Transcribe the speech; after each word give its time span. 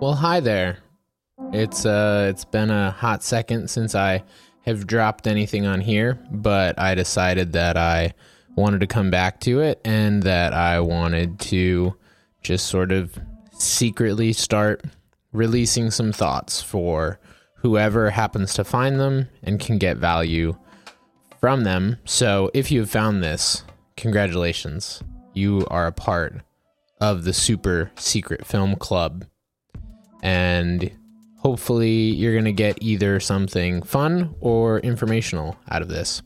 Well, 0.00 0.14
hi 0.14 0.40
there. 0.40 0.78
It's 1.52 1.86
uh 1.86 2.26
it's 2.30 2.44
been 2.44 2.70
a 2.70 2.90
hot 2.90 3.22
second 3.22 3.70
since 3.70 3.94
I 3.94 4.24
have 4.62 4.86
dropped 4.86 5.26
anything 5.26 5.66
on 5.66 5.80
here, 5.80 6.18
but 6.30 6.78
I 6.78 6.94
decided 6.94 7.52
that 7.52 7.76
I 7.76 8.14
wanted 8.56 8.80
to 8.80 8.86
come 8.86 9.10
back 9.10 9.40
to 9.40 9.60
it 9.60 9.80
and 9.84 10.22
that 10.24 10.52
I 10.52 10.80
wanted 10.80 11.40
to 11.40 11.96
just 12.42 12.66
sort 12.66 12.92
of 12.92 13.18
secretly 13.52 14.32
start 14.32 14.84
releasing 15.32 15.90
some 15.90 16.12
thoughts 16.12 16.60
for 16.60 17.18
whoever 17.56 18.10
happens 18.10 18.54
to 18.54 18.64
find 18.64 18.98
them 18.98 19.28
and 19.42 19.60
can 19.60 19.78
get 19.78 19.96
value 19.96 20.56
from 21.42 21.64
them. 21.64 21.98
So, 22.04 22.50
if 22.54 22.70
you 22.70 22.80
have 22.80 22.90
found 22.90 23.22
this, 23.22 23.64
congratulations. 23.96 25.02
You 25.34 25.66
are 25.68 25.88
a 25.88 25.92
part 25.92 26.40
of 27.00 27.24
the 27.24 27.32
super 27.32 27.90
secret 27.96 28.46
film 28.46 28.76
club 28.76 29.24
and 30.22 30.88
hopefully 31.38 31.90
you're 31.90 32.32
going 32.32 32.44
to 32.44 32.52
get 32.52 32.78
either 32.80 33.18
something 33.18 33.82
fun 33.82 34.36
or 34.38 34.78
informational 34.80 35.56
out 35.68 35.82
of 35.82 35.88
this. 35.88 36.22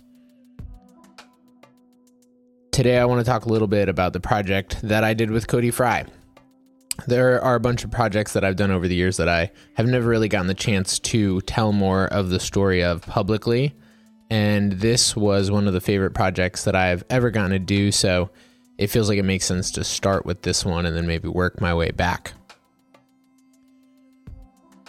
Today, 2.71 2.99
I 2.99 3.07
want 3.07 3.25
to 3.25 3.25
talk 3.25 3.47
a 3.47 3.49
little 3.49 3.69
bit 3.69 3.89
about 3.89 4.13
the 4.13 4.21
project 4.21 4.83
that 4.83 5.03
I 5.03 5.15
did 5.15 5.31
with 5.31 5.49
Cody 5.49 5.71
Fry. 5.71 6.05
There 7.07 7.43
are 7.43 7.55
a 7.55 7.61
bunch 7.61 7.85
of 7.85 7.91
projects 7.91 8.35
that 8.35 8.45
I've 8.45 8.57
done 8.57 8.71
over 8.71 8.87
the 8.87 8.95
years 8.95 9.17
that 9.17 9.31
I 9.31 9.51
have 9.77 9.87
never 9.87 10.11
really 10.11 10.29
gotten 10.29 10.47
the 10.47 10.53
chance 10.53 10.99
to 10.99 11.41
tell 11.43 11.73
more 11.73 12.05
of 12.09 12.29
the 12.29 12.41
story 12.41 12.85
of 12.85 13.01
publicly. 13.01 13.75
And 14.31 14.73
this 14.73 15.15
was 15.15 15.51
one 15.51 15.69
of 15.69 15.73
the 15.73 15.81
favorite 15.81 16.13
projects 16.13 16.65
that 16.65 16.75
I've 16.75 17.05
ever 17.11 17.31
gotten 17.31 17.53
to 17.53 17.59
do. 17.59 17.93
So 17.93 18.31
it 18.79 18.89
feels 18.89 19.09
like 19.09 19.19
it 19.19 19.25
makes 19.25 19.45
sense 19.45 19.71
to 19.73 19.85
start 19.85 20.27
with 20.27 20.43
this 20.43 20.65
one 20.65 20.87
and 20.87 20.97
then 20.97 21.07
maybe 21.07 21.29
work 21.29 21.61
my 21.61 21.75
way 21.75 21.91
back. 21.91 22.33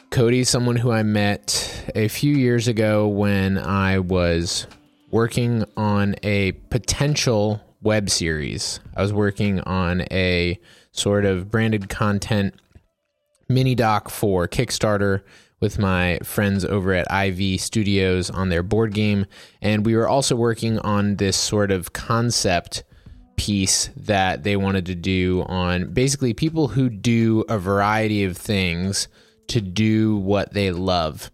Cody's 0.10 0.50
someone 0.50 0.78
who 0.78 0.92
I 0.92 1.04
met 1.04 1.92
a 1.94 2.08
few 2.08 2.36
years 2.36 2.68
ago 2.68 3.08
when 3.08 3.58
I 3.58 4.00
was 4.00 4.66
working 5.12 5.64
on 5.76 6.16
a 6.24 6.54
potential 6.70 7.62
web 7.82 8.10
series. 8.10 8.80
I 8.96 9.02
was 9.02 9.14
working 9.14 9.60
on 9.62 10.02
a 10.12 10.60
sort 10.92 11.26
of 11.26 11.52
branded 11.52 11.90
content 11.90 12.56
mini 13.48 13.76
doc 13.76 14.10
for 14.10 14.48
Kickstarter 14.48 15.22
with 15.60 15.80
my 15.80 16.20
friends 16.24 16.64
over 16.64 16.94
at 16.94 17.08
IV 17.12 17.60
Studios 17.60 18.30
on 18.30 18.50
their 18.50 18.64
board 18.64 18.94
game. 18.94 19.26
And 19.62 19.86
we 19.86 19.96
were 19.96 20.08
also 20.08 20.36
working 20.36 20.80
on 20.80 21.16
this 21.16 21.36
sort 21.36 21.72
of 21.72 21.94
concept 21.94 22.84
piece 23.38 23.90
that 23.96 24.44
they 24.44 24.56
wanted 24.56 24.86
to 24.88 24.96
do 24.96 25.44
on 25.48 25.94
basically 25.94 26.34
people 26.34 26.68
who 26.68 26.90
do 26.90 27.44
a 27.50 27.58
variety 27.58 28.24
of 28.24 28.36
things 28.36 29.08
to 29.48 29.62
do 29.62 30.18
what 30.18 30.54
they 30.54 30.72
love. 30.72 31.32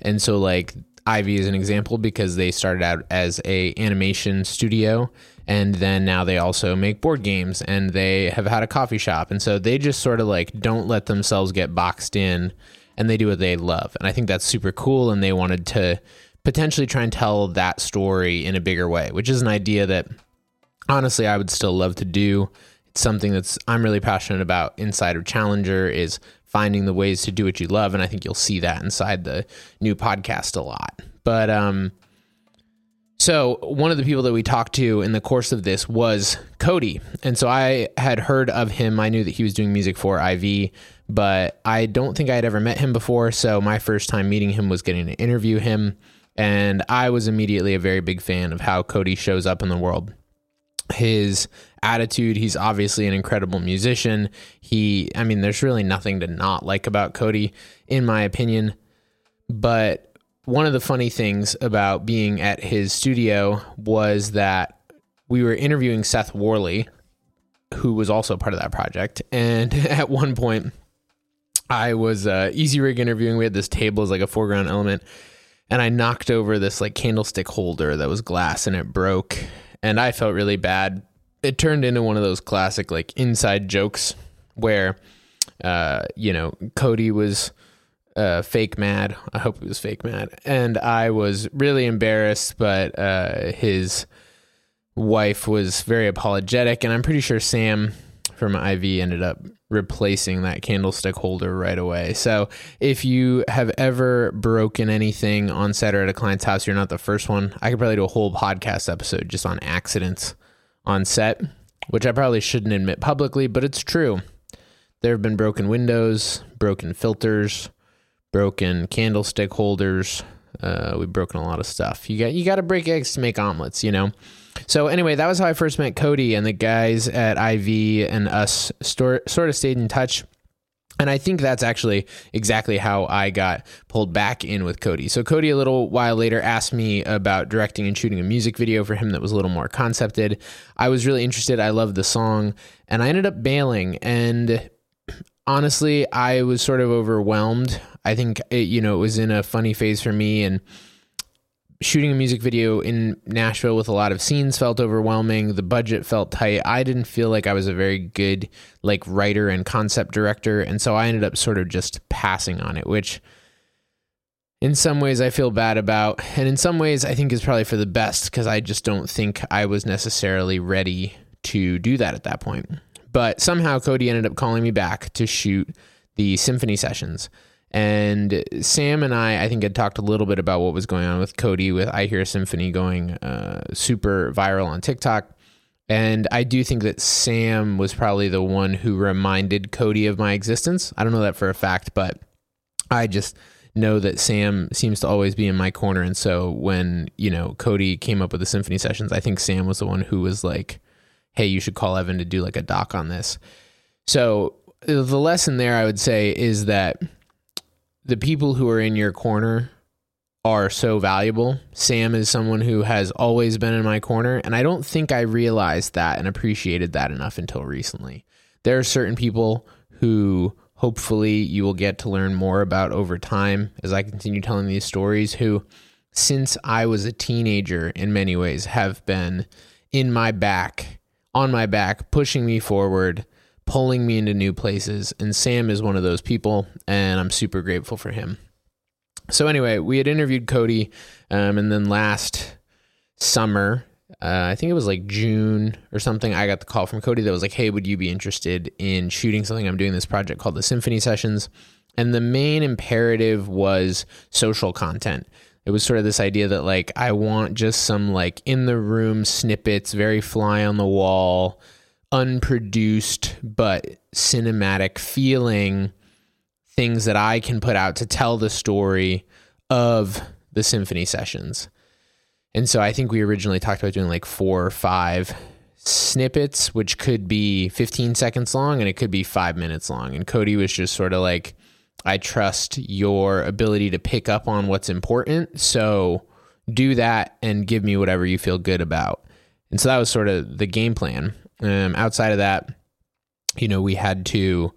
And 0.00 0.20
so 0.22 0.38
like 0.38 0.74
IV 1.08 1.28
is 1.28 1.46
an 1.46 1.54
example 1.54 1.98
because 1.98 2.36
they 2.36 2.50
started 2.50 2.82
out 2.82 3.04
as 3.10 3.40
a 3.44 3.74
animation 3.76 4.44
studio 4.44 5.10
and 5.46 5.74
then 5.76 6.04
now 6.04 6.24
they 6.24 6.36
also 6.36 6.76
make 6.76 7.00
board 7.00 7.22
games 7.22 7.62
and 7.62 7.90
they 7.90 8.28
have 8.30 8.46
had 8.46 8.62
a 8.62 8.66
coffee 8.66 8.98
shop 8.98 9.30
and 9.30 9.40
so 9.40 9.58
they 9.58 9.78
just 9.78 10.00
sort 10.00 10.20
of 10.20 10.26
like 10.26 10.52
don't 10.60 10.86
let 10.86 11.06
themselves 11.06 11.52
get 11.52 11.74
boxed 11.74 12.14
in 12.14 12.52
and 12.98 13.08
they 13.08 13.16
do 13.16 13.28
what 13.28 13.38
they 13.38 13.56
love. 13.56 13.96
And 13.98 14.06
I 14.06 14.12
think 14.12 14.26
that's 14.26 14.44
super 14.44 14.72
cool 14.72 15.10
and 15.10 15.22
they 15.22 15.32
wanted 15.32 15.66
to 15.68 16.00
potentially 16.44 16.86
try 16.86 17.02
and 17.04 17.12
tell 17.12 17.48
that 17.48 17.80
story 17.80 18.44
in 18.44 18.56
a 18.56 18.60
bigger 18.60 18.88
way, 18.88 19.10
which 19.12 19.30
is 19.30 19.40
an 19.40 19.48
idea 19.48 19.86
that 19.86 20.08
honestly 20.88 21.26
I 21.26 21.38
would 21.38 21.48
still 21.48 21.72
love 21.72 21.94
to 21.96 22.04
do. 22.04 22.50
It's 22.88 23.00
something 23.00 23.32
that's 23.32 23.56
I'm 23.68 23.84
really 23.84 24.00
passionate 24.00 24.42
about 24.42 24.76
inside 24.78 25.14
of 25.14 25.24
Challenger 25.24 25.88
is 25.88 26.18
finding 26.44 26.86
the 26.86 26.92
ways 26.92 27.22
to 27.22 27.32
do 27.32 27.44
what 27.44 27.60
you 27.60 27.68
love. 27.68 27.94
And 27.94 28.02
I 28.02 28.06
think 28.06 28.24
you'll 28.24 28.34
see 28.34 28.60
that 28.60 28.82
inside 28.82 29.22
the 29.22 29.46
new 29.80 29.94
podcast 29.94 30.56
a 30.56 30.62
lot. 30.62 31.00
But 31.22 31.50
um, 31.50 31.92
so 33.20 33.58
one 33.62 33.92
of 33.92 33.96
the 33.96 34.02
people 34.02 34.22
that 34.24 34.32
we 34.32 34.42
talked 34.42 34.74
to 34.76 35.02
in 35.02 35.12
the 35.12 35.20
course 35.20 35.52
of 35.52 35.62
this 35.62 35.88
was 35.88 36.36
Cody. 36.58 37.00
And 37.22 37.38
so 37.38 37.46
I 37.46 37.90
had 37.96 38.18
heard 38.18 38.50
of 38.50 38.72
him. 38.72 38.98
I 38.98 39.08
knew 39.08 39.22
that 39.22 39.32
he 39.32 39.44
was 39.44 39.54
doing 39.54 39.72
music 39.72 39.96
for 39.96 40.18
IV, 40.18 40.70
but 41.08 41.60
I 41.64 41.86
don't 41.86 42.16
think 42.16 42.30
I 42.30 42.34
had 42.34 42.44
ever 42.44 42.60
met 42.60 42.78
him 42.78 42.92
before. 42.92 43.32
So 43.32 43.60
my 43.60 43.78
first 43.78 44.08
time 44.08 44.28
meeting 44.28 44.50
him 44.50 44.68
was 44.68 44.82
getting 44.82 45.06
to 45.06 45.14
interview 45.14 45.58
him. 45.58 45.96
And 46.36 46.82
I 46.88 47.10
was 47.10 47.26
immediately 47.26 47.74
a 47.74 47.78
very 47.78 48.00
big 48.00 48.20
fan 48.20 48.52
of 48.52 48.60
how 48.60 48.82
Cody 48.82 49.14
shows 49.14 49.46
up 49.46 49.62
in 49.62 49.68
the 49.68 49.76
world. 49.76 50.14
His 50.94 51.48
attitude. 51.82 52.36
He's 52.36 52.56
obviously 52.56 53.06
an 53.06 53.14
incredible 53.14 53.60
musician. 53.60 54.30
He, 54.60 55.10
I 55.14 55.24
mean, 55.24 55.40
there's 55.40 55.62
really 55.62 55.82
nothing 55.82 56.20
to 56.20 56.26
not 56.26 56.64
like 56.64 56.86
about 56.86 57.14
Cody, 57.14 57.52
in 57.86 58.04
my 58.04 58.22
opinion. 58.22 58.74
But 59.48 60.16
one 60.44 60.66
of 60.66 60.72
the 60.72 60.80
funny 60.80 61.10
things 61.10 61.56
about 61.60 62.06
being 62.06 62.40
at 62.40 62.62
his 62.62 62.92
studio 62.92 63.60
was 63.76 64.32
that 64.32 64.78
we 65.28 65.42
were 65.42 65.54
interviewing 65.54 66.04
Seth 66.04 66.34
Worley, 66.34 66.88
who 67.74 67.94
was 67.94 68.08
also 68.08 68.36
part 68.36 68.54
of 68.54 68.60
that 68.60 68.72
project. 68.72 69.22
And 69.32 69.74
at 69.86 70.08
one 70.08 70.34
point, 70.34 70.72
I 71.70 71.94
was 71.94 72.26
uh, 72.26 72.50
Easyrig 72.54 72.98
interviewing. 72.98 73.36
We 73.36 73.44
had 73.44 73.54
this 73.54 73.68
table 73.68 74.02
as 74.02 74.10
like 74.10 74.20
a 74.20 74.26
foreground 74.26 74.68
element, 74.68 75.02
and 75.70 75.82
I 75.82 75.88
knocked 75.88 76.30
over 76.30 76.58
this 76.58 76.80
like 76.80 76.94
candlestick 76.94 77.48
holder 77.48 77.96
that 77.96 78.08
was 78.08 78.20
glass, 78.20 78.66
and 78.66 78.74
it 78.74 78.92
broke. 78.92 79.38
And 79.82 80.00
I 80.00 80.12
felt 80.12 80.34
really 80.34 80.56
bad 80.56 81.02
it 81.42 81.58
turned 81.58 81.84
into 81.84 82.02
one 82.02 82.16
of 82.16 82.22
those 82.22 82.40
classic 82.40 82.90
like 82.90 83.12
inside 83.16 83.68
jokes 83.68 84.14
where 84.54 84.96
uh, 85.62 86.04
you 86.16 86.32
know 86.32 86.52
Cody 86.76 87.10
was 87.10 87.52
uh, 88.16 88.42
fake 88.42 88.78
mad. 88.78 89.16
I 89.32 89.38
hope 89.38 89.60
he 89.60 89.68
was 89.68 89.78
fake 89.78 90.04
mad, 90.04 90.28
and 90.44 90.78
I 90.78 91.10
was 91.10 91.48
really 91.52 91.86
embarrassed. 91.86 92.58
But 92.58 92.98
uh, 92.98 93.52
his 93.52 94.06
wife 94.94 95.46
was 95.46 95.82
very 95.82 96.08
apologetic, 96.08 96.84
and 96.84 96.92
I'm 96.92 97.02
pretty 97.02 97.20
sure 97.20 97.40
Sam 97.40 97.92
from 98.38 98.54
IV 98.54 98.84
ended 99.00 99.22
up 99.22 99.38
replacing 99.68 100.42
that 100.42 100.62
candlestick 100.62 101.16
holder 101.16 101.56
right 101.56 101.78
away. 101.78 102.14
So 102.14 102.48
if 102.80 103.04
you 103.04 103.44
have 103.48 103.70
ever 103.76 104.32
broken 104.32 104.88
anything 104.88 105.50
on 105.50 105.74
set 105.74 105.94
or 105.94 106.02
at 106.02 106.08
a 106.08 106.14
client's 106.14 106.44
house, 106.44 106.66
you're 106.66 106.76
not 106.76 106.88
the 106.88 106.98
first 106.98 107.28
one. 107.28 107.54
I 107.60 107.70
could 107.70 107.78
probably 107.78 107.96
do 107.96 108.04
a 108.04 108.08
whole 108.08 108.32
podcast 108.32 108.90
episode 108.90 109.28
just 109.28 109.44
on 109.44 109.58
accidents 109.60 110.34
on 110.86 111.04
set, 111.04 111.42
which 111.90 112.06
I 112.06 112.12
probably 112.12 112.40
shouldn't 112.40 112.72
admit 112.72 113.00
publicly, 113.00 113.46
but 113.46 113.64
it's 113.64 113.80
true. 113.80 114.22
There 115.02 115.12
have 115.12 115.22
been 115.22 115.36
broken 115.36 115.68
windows, 115.68 116.42
broken 116.58 116.94
filters, 116.94 117.70
broken 118.32 118.86
candlestick 118.86 119.52
holders. 119.52 120.22
Uh, 120.62 120.96
we've 120.98 121.12
broken 121.12 121.40
a 121.40 121.44
lot 121.44 121.60
of 121.60 121.66
stuff. 121.66 122.08
You 122.08 122.18
got 122.18 122.32
you 122.32 122.44
got 122.44 122.56
to 122.56 122.62
break 122.62 122.88
eggs 122.88 123.12
to 123.12 123.20
make 123.20 123.38
omelets, 123.38 123.84
you 123.84 123.92
know. 123.92 124.12
So 124.68 124.86
anyway, 124.86 125.16
that 125.16 125.26
was 125.26 125.38
how 125.38 125.46
I 125.46 125.54
first 125.54 125.78
met 125.78 125.96
Cody, 125.96 126.34
and 126.34 126.46
the 126.46 126.52
guys 126.52 127.08
at 127.08 127.36
IV 127.36 128.08
and 128.10 128.28
us 128.28 128.70
sort 128.82 129.22
of 129.26 129.56
stayed 129.56 129.78
in 129.78 129.88
touch 129.88 130.24
and 130.98 131.08
I 131.08 131.18
think 131.18 131.40
that's 131.40 131.62
actually 131.62 132.06
exactly 132.32 132.76
how 132.76 133.06
I 133.06 133.30
got 133.30 133.64
pulled 133.86 134.12
back 134.12 134.44
in 134.44 134.64
with 134.64 134.80
Cody. 134.80 135.08
So, 135.08 135.22
Cody, 135.22 135.50
a 135.50 135.56
little 135.56 135.88
while 135.90 136.16
later, 136.16 136.40
asked 136.40 136.72
me 136.72 137.04
about 137.04 137.48
directing 137.48 137.86
and 137.86 137.96
shooting 137.96 138.18
a 138.18 138.24
music 138.24 138.56
video 138.56 138.84
for 138.84 138.96
him 138.96 139.10
that 139.10 139.22
was 139.22 139.30
a 139.30 139.36
little 139.36 139.50
more 139.50 139.68
concepted. 139.68 140.42
I 140.76 140.88
was 140.88 141.06
really 141.06 141.22
interested. 141.22 141.60
I 141.60 141.70
loved 141.70 141.94
the 141.94 142.04
song, 142.04 142.54
and 142.88 143.02
I 143.02 143.08
ended 143.08 143.26
up 143.26 143.42
bailing. 143.42 143.98
And 143.98 144.68
honestly, 145.46 146.10
I 146.10 146.42
was 146.42 146.62
sort 146.62 146.80
of 146.80 146.90
overwhelmed. 146.90 147.80
I 148.04 148.16
think, 148.16 148.40
it, 148.50 148.66
you 148.66 148.80
know, 148.80 148.96
it 148.96 148.98
was 149.00 149.18
in 149.18 149.30
a 149.30 149.44
funny 149.44 149.74
phase 149.74 150.02
for 150.02 150.12
me. 150.12 150.42
And 150.42 150.60
shooting 151.80 152.10
a 152.10 152.14
music 152.14 152.42
video 152.42 152.80
in 152.80 153.20
Nashville 153.26 153.76
with 153.76 153.88
a 153.88 153.92
lot 153.92 154.10
of 154.10 154.20
scenes 154.20 154.58
felt 154.58 154.80
overwhelming. 154.80 155.54
The 155.54 155.62
budget 155.62 156.04
felt 156.04 156.32
tight. 156.32 156.60
I 156.64 156.82
didn't 156.82 157.04
feel 157.04 157.30
like 157.30 157.46
I 157.46 157.52
was 157.52 157.68
a 157.68 157.74
very 157.74 157.98
good 157.98 158.48
like 158.82 159.04
writer 159.06 159.48
and 159.48 159.64
concept 159.64 160.12
director, 160.12 160.60
and 160.60 160.80
so 160.80 160.96
I 160.96 161.06
ended 161.06 161.24
up 161.24 161.36
sort 161.36 161.58
of 161.58 161.68
just 161.68 162.06
passing 162.08 162.60
on 162.60 162.76
it, 162.76 162.86
which 162.86 163.20
in 164.60 164.74
some 164.74 165.00
ways 165.00 165.20
I 165.20 165.30
feel 165.30 165.52
bad 165.52 165.78
about, 165.78 166.20
and 166.36 166.48
in 166.48 166.56
some 166.56 166.78
ways 166.78 167.04
I 167.04 167.14
think 167.14 167.32
is 167.32 167.44
probably 167.44 167.64
for 167.64 167.76
the 167.76 167.86
best 167.86 168.24
because 168.24 168.46
I 168.46 168.58
just 168.60 168.84
don't 168.84 169.08
think 169.08 169.40
I 169.50 169.66
was 169.66 169.86
necessarily 169.86 170.58
ready 170.58 171.14
to 171.44 171.78
do 171.78 171.96
that 171.96 172.14
at 172.14 172.24
that 172.24 172.40
point. 172.40 172.68
But 173.12 173.40
somehow 173.40 173.78
Cody 173.78 174.10
ended 174.10 174.26
up 174.26 174.34
calling 174.34 174.64
me 174.64 174.72
back 174.72 175.12
to 175.14 175.26
shoot 175.26 175.74
the 176.16 176.36
symphony 176.36 176.74
sessions. 176.74 177.30
And 177.70 178.44
Sam 178.60 179.02
and 179.02 179.14
I, 179.14 179.44
I 179.44 179.48
think, 179.48 179.62
had 179.62 179.74
talked 179.74 179.98
a 179.98 180.02
little 180.02 180.26
bit 180.26 180.38
about 180.38 180.60
what 180.60 180.72
was 180.72 180.86
going 180.86 181.04
on 181.04 181.18
with 181.18 181.36
Cody 181.36 181.70
with 181.70 181.88
I 181.88 182.06
Hear 182.06 182.24
Symphony 182.24 182.70
going 182.70 183.12
uh, 183.12 183.62
super 183.74 184.32
viral 184.32 184.66
on 184.66 184.80
TikTok. 184.80 185.30
And 185.88 186.28
I 186.32 186.44
do 186.44 186.64
think 186.64 186.82
that 186.82 187.00
Sam 187.00 187.78
was 187.78 187.94
probably 187.94 188.28
the 188.28 188.42
one 188.42 188.74
who 188.74 188.96
reminded 188.96 189.72
Cody 189.72 190.06
of 190.06 190.18
my 190.18 190.32
existence. 190.32 190.92
I 190.96 191.04
don't 191.04 191.12
know 191.12 191.22
that 191.22 191.36
for 191.36 191.48
a 191.48 191.54
fact, 191.54 191.94
but 191.94 192.18
I 192.90 193.06
just 193.06 193.36
know 193.74 193.98
that 193.98 194.18
Sam 194.18 194.68
seems 194.72 195.00
to 195.00 195.08
always 195.08 195.34
be 195.34 195.46
in 195.46 195.56
my 195.56 195.70
corner. 195.70 196.02
And 196.02 196.16
so 196.16 196.50
when, 196.50 197.08
you 197.16 197.30
know, 197.30 197.54
Cody 197.58 197.96
came 197.96 198.20
up 198.20 198.32
with 198.32 198.40
the 198.40 198.46
symphony 198.46 198.78
sessions, 198.78 199.12
I 199.12 199.20
think 199.20 199.40
Sam 199.40 199.66
was 199.66 199.78
the 199.78 199.86
one 199.86 200.02
who 200.02 200.20
was 200.20 200.42
like, 200.44 200.80
hey, 201.32 201.46
you 201.46 201.60
should 201.60 201.74
call 201.74 201.96
Evan 201.96 202.18
to 202.18 202.24
do 202.24 202.42
like 202.42 202.56
a 202.56 202.62
doc 202.62 202.94
on 202.94 203.08
this. 203.08 203.38
So 204.06 204.54
the 204.80 205.02
lesson 205.18 205.56
there, 205.56 205.76
I 205.76 205.84
would 205.84 206.00
say, 206.00 206.30
is 206.30 206.66
that 206.66 207.00
the 208.04 208.16
people 208.16 208.54
who 208.54 208.68
are 208.68 208.80
in 208.80 208.96
your 208.96 209.12
corner 209.12 209.70
are 210.44 210.70
so 210.70 210.98
valuable. 210.98 211.60
Sam 211.72 212.14
is 212.14 212.30
someone 212.30 212.60
who 212.60 212.82
has 212.82 213.10
always 213.10 213.58
been 213.58 213.74
in 213.74 213.84
my 213.84 214.00
corner, 214.00 214.40
and 214.44 214.54
I 214.54 214.62
don't 214.62 214.84
think 214.84 215.12
I 215.12 215.20
realized 215.20 215.94
that 215.94 216.18
and 216.18 216.26
appreciated 216.26 216.92
that 216.92 217.10
enough 217.10 217.38
until 217.38 217.64
recently. 217.64 218.24
There 218.62 218.78
are 218.78 218.84
certain 218.84 219.16
people 219.16 219.66
who 220.00 220.56
hopefully 220.74 221.36
you 221.36 221.64
will 221.64 221.74
get 221.74 221.98
to 221.98 222.08
learn 222.08 222.34
more 222.34 222.60
about 222.60 222.92
over 222.92 223.18
time 223.18 223.72
as 223.82 223.92
I 223.92 224.02
continue 224.04 224.40
telling 224.40 224.66
these 224.66 224.84
stories 224.84 225.34
who 225.34 225.66
since 226.12 226.56
I 226.64 226.86
was 226.86 227.04
a 227.04 227.12
teenager 227.12 227.90
in 227.90 228.12
many 228.12 228.36
ways 228.36 228.66
have 228.66 229.04
been 229.04 229.46
in 229.92 230.12
my 230.12 230.32
back, 230.32 231.00
on 231.34 231.50
my 231.50 231.66
back, 231.66 232.10
pushing 232.10 232.46
me 232.46 232.58
forward, 232.58 233.26
pulling 233.68 234.06
me 234.06 234.16
into 234.16 234.32
new 234.32 234.52
places. 234.52 235.12
And 235.20 235.36
Sam 235.36 235.68
is 235.68 235.82
one 235.82 235.96
of 235.96 236.02
those 236.02 236.22
people, 236.22 236.66
and 236.88 237.20
I'm 237.20 237.30
super 237.30 237.60
grateful 237.60 237.98
for 237.98 238.10
him. 238.10 238.38
So, 239.30 239.46
anyway, 239.46 239.78
we 239.78 239.98
had 239.98 240.08
interviewed 240.08 240.46
Cody, 240.46 240.90
um, 241.30 241.58
and 241.58 241.70
then 241.70 241.84
last 241.84 242.56
summer, 243.16 243.84
uh, 244.22 244.48
I 244.50 244.54
think 244.54 244.70
it 244.70 244.74
was 244.74 244.86
like 244.86 245.06
June 245.06 245.76
or 245.92 245.98
something, 245.98 246.32
I 246.32 246.46
got 246.46 246.60
the 246.60 246.66
call 246.66 246.86
from 246.86 247.02
Cody 247.02 247.20
that 247.20 247.30
was 247.30 247.42
like, 247.42 247.52
Hey, 247.52 247.68
would 247.68 247.86
you 247.86 247.98
be 247.98 248.08
interested 248.08 248.72
in 248.78 249.10
shooting 249.10 249.44
something? 249.44 249.68
I'm 249.68 249.76
doing 249.76 249.92
this 249.92 250.06
project 250.06 250.40
called 250.40 250.54
the 250.54 250.62
Symphony 250.62 250.98
Sessions. 250.98 251.50
And 251.98 252.14
the 252.14 252.20
main 252.22 252.62
imperative 252.62 253.48
was 253.48 254.06
social 254.30 254.72
content. 254.72 255.26
It 255.66 255.72
was 255.72 255.82
sort 255.82 255.98
of 255.98 256.04
this 256.04 256.20
idea 256.20 256.48
that, 256.48 256.62
like, 256.62 256.90
I 256.96 257.12
want 257.12 257.52
just 257.52 257.82
some, 257.82 258.14
like, 258.14 258.40
in 258.46 258.64
the 258.64 258.78
room 258.78 259.26
snippets, 259.26 259.92
very 259.92 260.22
fly 260.22 260.64
on 260.64 260.78
the 260.78 260.86
wall, 260.86 261.60
unproduced, 262.12 263.36
but 263.42 263.86
cinematic 264.14 264.98
feeling 264.98 265.92
things 266.70 267.04
that 267.06 267.16
I 267.16 267.40
can 267.40 267.60
put 267.60 267.76
out 267.76 267.96
to 267.96 268.06
tell 268.06 268.38
the 268.38 268.50
story 268.50 269.26
of 269.70 270.22
the 270.52 270.62
symphony 270.62 271.04
sessions. 271.04 271.68
And 272.54 272.68
so 272.68 272.80
I 272.80 272.92
think 272.92 273.12
we 273.12 273.20
originally 273.20 273.60
talked 273.60 273.82
about 273.82 273.92
doing 273.92 274.08
like 274.08 274.24
four 274.24 274.64
or 274.64 274.70
five 274.70 275.36
snippets, 275.76 276.74
which 276.74 276.98
could 276.98 277.28
be 277.28 277.68
15 277.68 278.14
seconds 278.14 278.54
long 278.54 278.80
and 278.80 278.88
it 278.88 278.94
could 278.94 279.10
be 279.10 279.22
five 279.22 279.56
minutes 279.56 279.90
long. 279.90 280.14
And 280.14 280.26
Cody 280.26 280.56
was 280.56 280.72
just 280.72 280.94
sort 280.94 281.12
of 281.12 281.20
like, 281.20 281.54
I 282.04 282.18
trust 282.18 282.78
your 282.78 283.42
ability 283.42 283.90
to 283.90 283.98
pick 283.98 284.28
up 284.28 284.48
on 284.48 284.66
what's 284.66 284.88
important. 284.88 285.60
So 285.60 286.24
do 286.72 286.94
that 286.94 287.36
and 287.42 287.66
give 287.66 287.84
me 287.84 287.96
whatever 287.96 288.26
you 288.26 288.38
feel 288.38 288.58
good 288.58 288.80
about. 288.80 289.24
And 289.70 289.80
so 289.80 289.88
that 289.88 289.98
was 289.98 290.10
sort 290.10 290.28
of 290.28 290.58
the 290.58 290.66
game 290.66 290.94
plan. 290.94 291.34
Um, 291.60 291.94
outside 291.96 292.32
of 292.32 292.38
that, 292.38 292.74
you 293.56 293.68
know, 293.68 293.82
we 293.82 293.94
had 293.94 294.26
to 294.26 294.72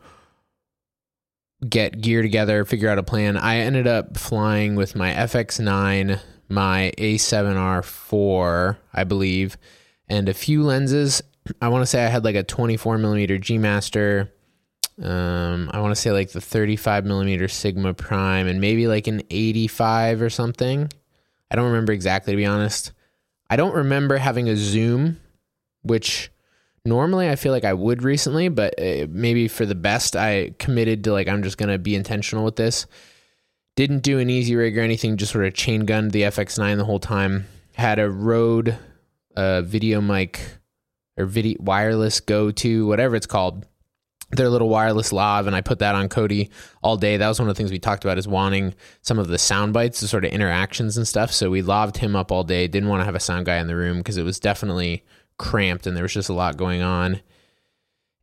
get 1.68 2.02
gear 2.02 2.22
together, 2.22 2.66
figure 2.66 2.90
out 2.90 2.98
a 2.98 3.04
plan. 3.04 3.38
I 3.38 3.58
ended 3.58 3.88
up 3.88 4.18
flying 4.18 4.76
with 4.76 4.96
my 4.96 5.12
FX9, 5.12 6.20
my 6.50 6.92
A7R4, 6.98 8.78
I 8.94 9.04
believe, 9.04 9.58
and 10.10 10.28
a 10.28 10.34
few 10.34 10.64
lenses. 10.64 11.22
I 11.62 11.70
want 11.70 11.84
to 11.84 11.86
say 11.86 12.04
I 12.04 12.10
had 12.10 12.24
like 12.24 12.36
a 12.36 12.44
24 12.44 12.98
millimeter 12.98 13.38
G 13.38 13.58
Master. 13.58 14.32
Um, 15.02 15.70
I 15.74 15.80
want 15.80 15.96
to 15.96 16.02
say 16.02 16.12
like 16.12 16.32
the 16.32 16.42
35 16.42 17.06
millimeter 17.06 17.48
Sigma 17.48 17.94
Prime 17.94 18.48
and 18.48 18.62
maybe 18.62 18.88
like 18.88 19.08
an 19.08 19.22
85 19.30 20.22
or 20.22 20.30
something. 20.30 20.90
I 21.50 21.56
don't 21.56 21.68
remember 21.68 21.94
exactly 21.94 22.34
to 22.34 22.38
be 22.38 22.46
honest. 22.46 22.92
I 23.50 23.56
don't 23.56 23.76
remember 23.76 24.18
having 24.18 24.48
a 24.48 24.56
zoom, 24.56 25.20
which 25.82 26.32
normally 26.86 27.30
I 27.30 27.36
feel 27.36 27.52
like 27.52 27.66
I 27.66 27.74
would 27.74 28.04
recently, 28.04 28.50
but 28.50 28.74
uh, 28.80 29.08
maybe 29.10 29.48
for 29.48 29.66
the 29.66 29.76
best, 29.76 30.16
I 30.16 30.54
committed 30.60 31.04
to 31.04 31.12
like, 31.12 31.28
I'm 31.28 31.44
just 31.44 31.58
going 31.58 31.70
to 31.70 31.78
be 31.78 31.96
intentional 31.96 32.44
with 32.44 32.56
this. 32.56 32.88
Didn't 33.76 34.04
do 34.04 34.20
an 34.20 34.30
easy 34.30 34.56
rig 34.56 34.78
or 34.78 34.82
anything, 34.82 35.18
just 35.18 35.32
sort 35.32 35.46
of 35.46 35.54
chain 35.54 35.86
gunned 35.86 36.12
the 36.12 36.24
FX9 36.24 36.78
the 36.78 36.86
whole 36.86 37.00
time. 37.00 37.46
Had 37.76 38.00
a 38.00 38.10
Rode 38.10 38.78
uh, 39.36 39.62
video 39.62 40.02
mic 40.02 40.42
or 41.18 41.26
video 41.26 41.58
wireless 41.62 42.20
go 42.20 42.52
to, 42.52 42.86
whatever 42.88 43.16
it's 43.16 43.28
called. 43.28 43.66
Their 44.34 44.50
little 44.50 44.70
wireless 44.70 45.12
lav, 45.12 45.46
and 45.46 45.54
I 45.54 45.60
put 45.60 45.80
that 45.80 45.94
on 45.94 46.08
Cody 46.08 46.52
all 46.82 46.96
day. 46.96 47.18
That 47.18 47.28
was 47.28 47.38
one 47.38 47.50
of 47.50 47.56
the 47.56 47.58
things 47.58 47.70
we 47.70 47.80
talked 47.80 48.06
about 48.06 48.18
is 48.18 48.30
wanting 48.30 48.74
some 49.02 49.20
of 49.20 49.28
the 49.28 49.38
sound 49.38 49.74
bites, 49.74 50.00
the 50.00 50.08
sort 50.08 50.24
of 50.24 50.32
interactions 50.32 50.96
and 50.96 51.06
stuff. 51.06 51.34
So 51.34 51.50
we 51.50 51.62
laved 51.62 51.98
him 51.98 52.16
up 52.16 52.32
all 52.32 52.46
day. 52.46 52.70
Didn't 52.70 52.88
want 52.88 53.02
to 53.02 53.06
have 53.06 53.16
a 53.16 53.20
sound 53.20 53.46
guy 53.46 53.58
in 53.58 53.68
the 53.68 53.76
room 53.76 53.98
because 53.98 54.16
it 54.16 54.24
was 54.24 54.40
definitely 54.40 55.04
cramped 55.42 55.88
and 55.88 55.98
there 55.98 56.04
was 56.04 56.14
just 56.14 56.30
a 56.30 56.34
lot 56.34 56.56
going 56.56 56.82
on. 56.82 57.20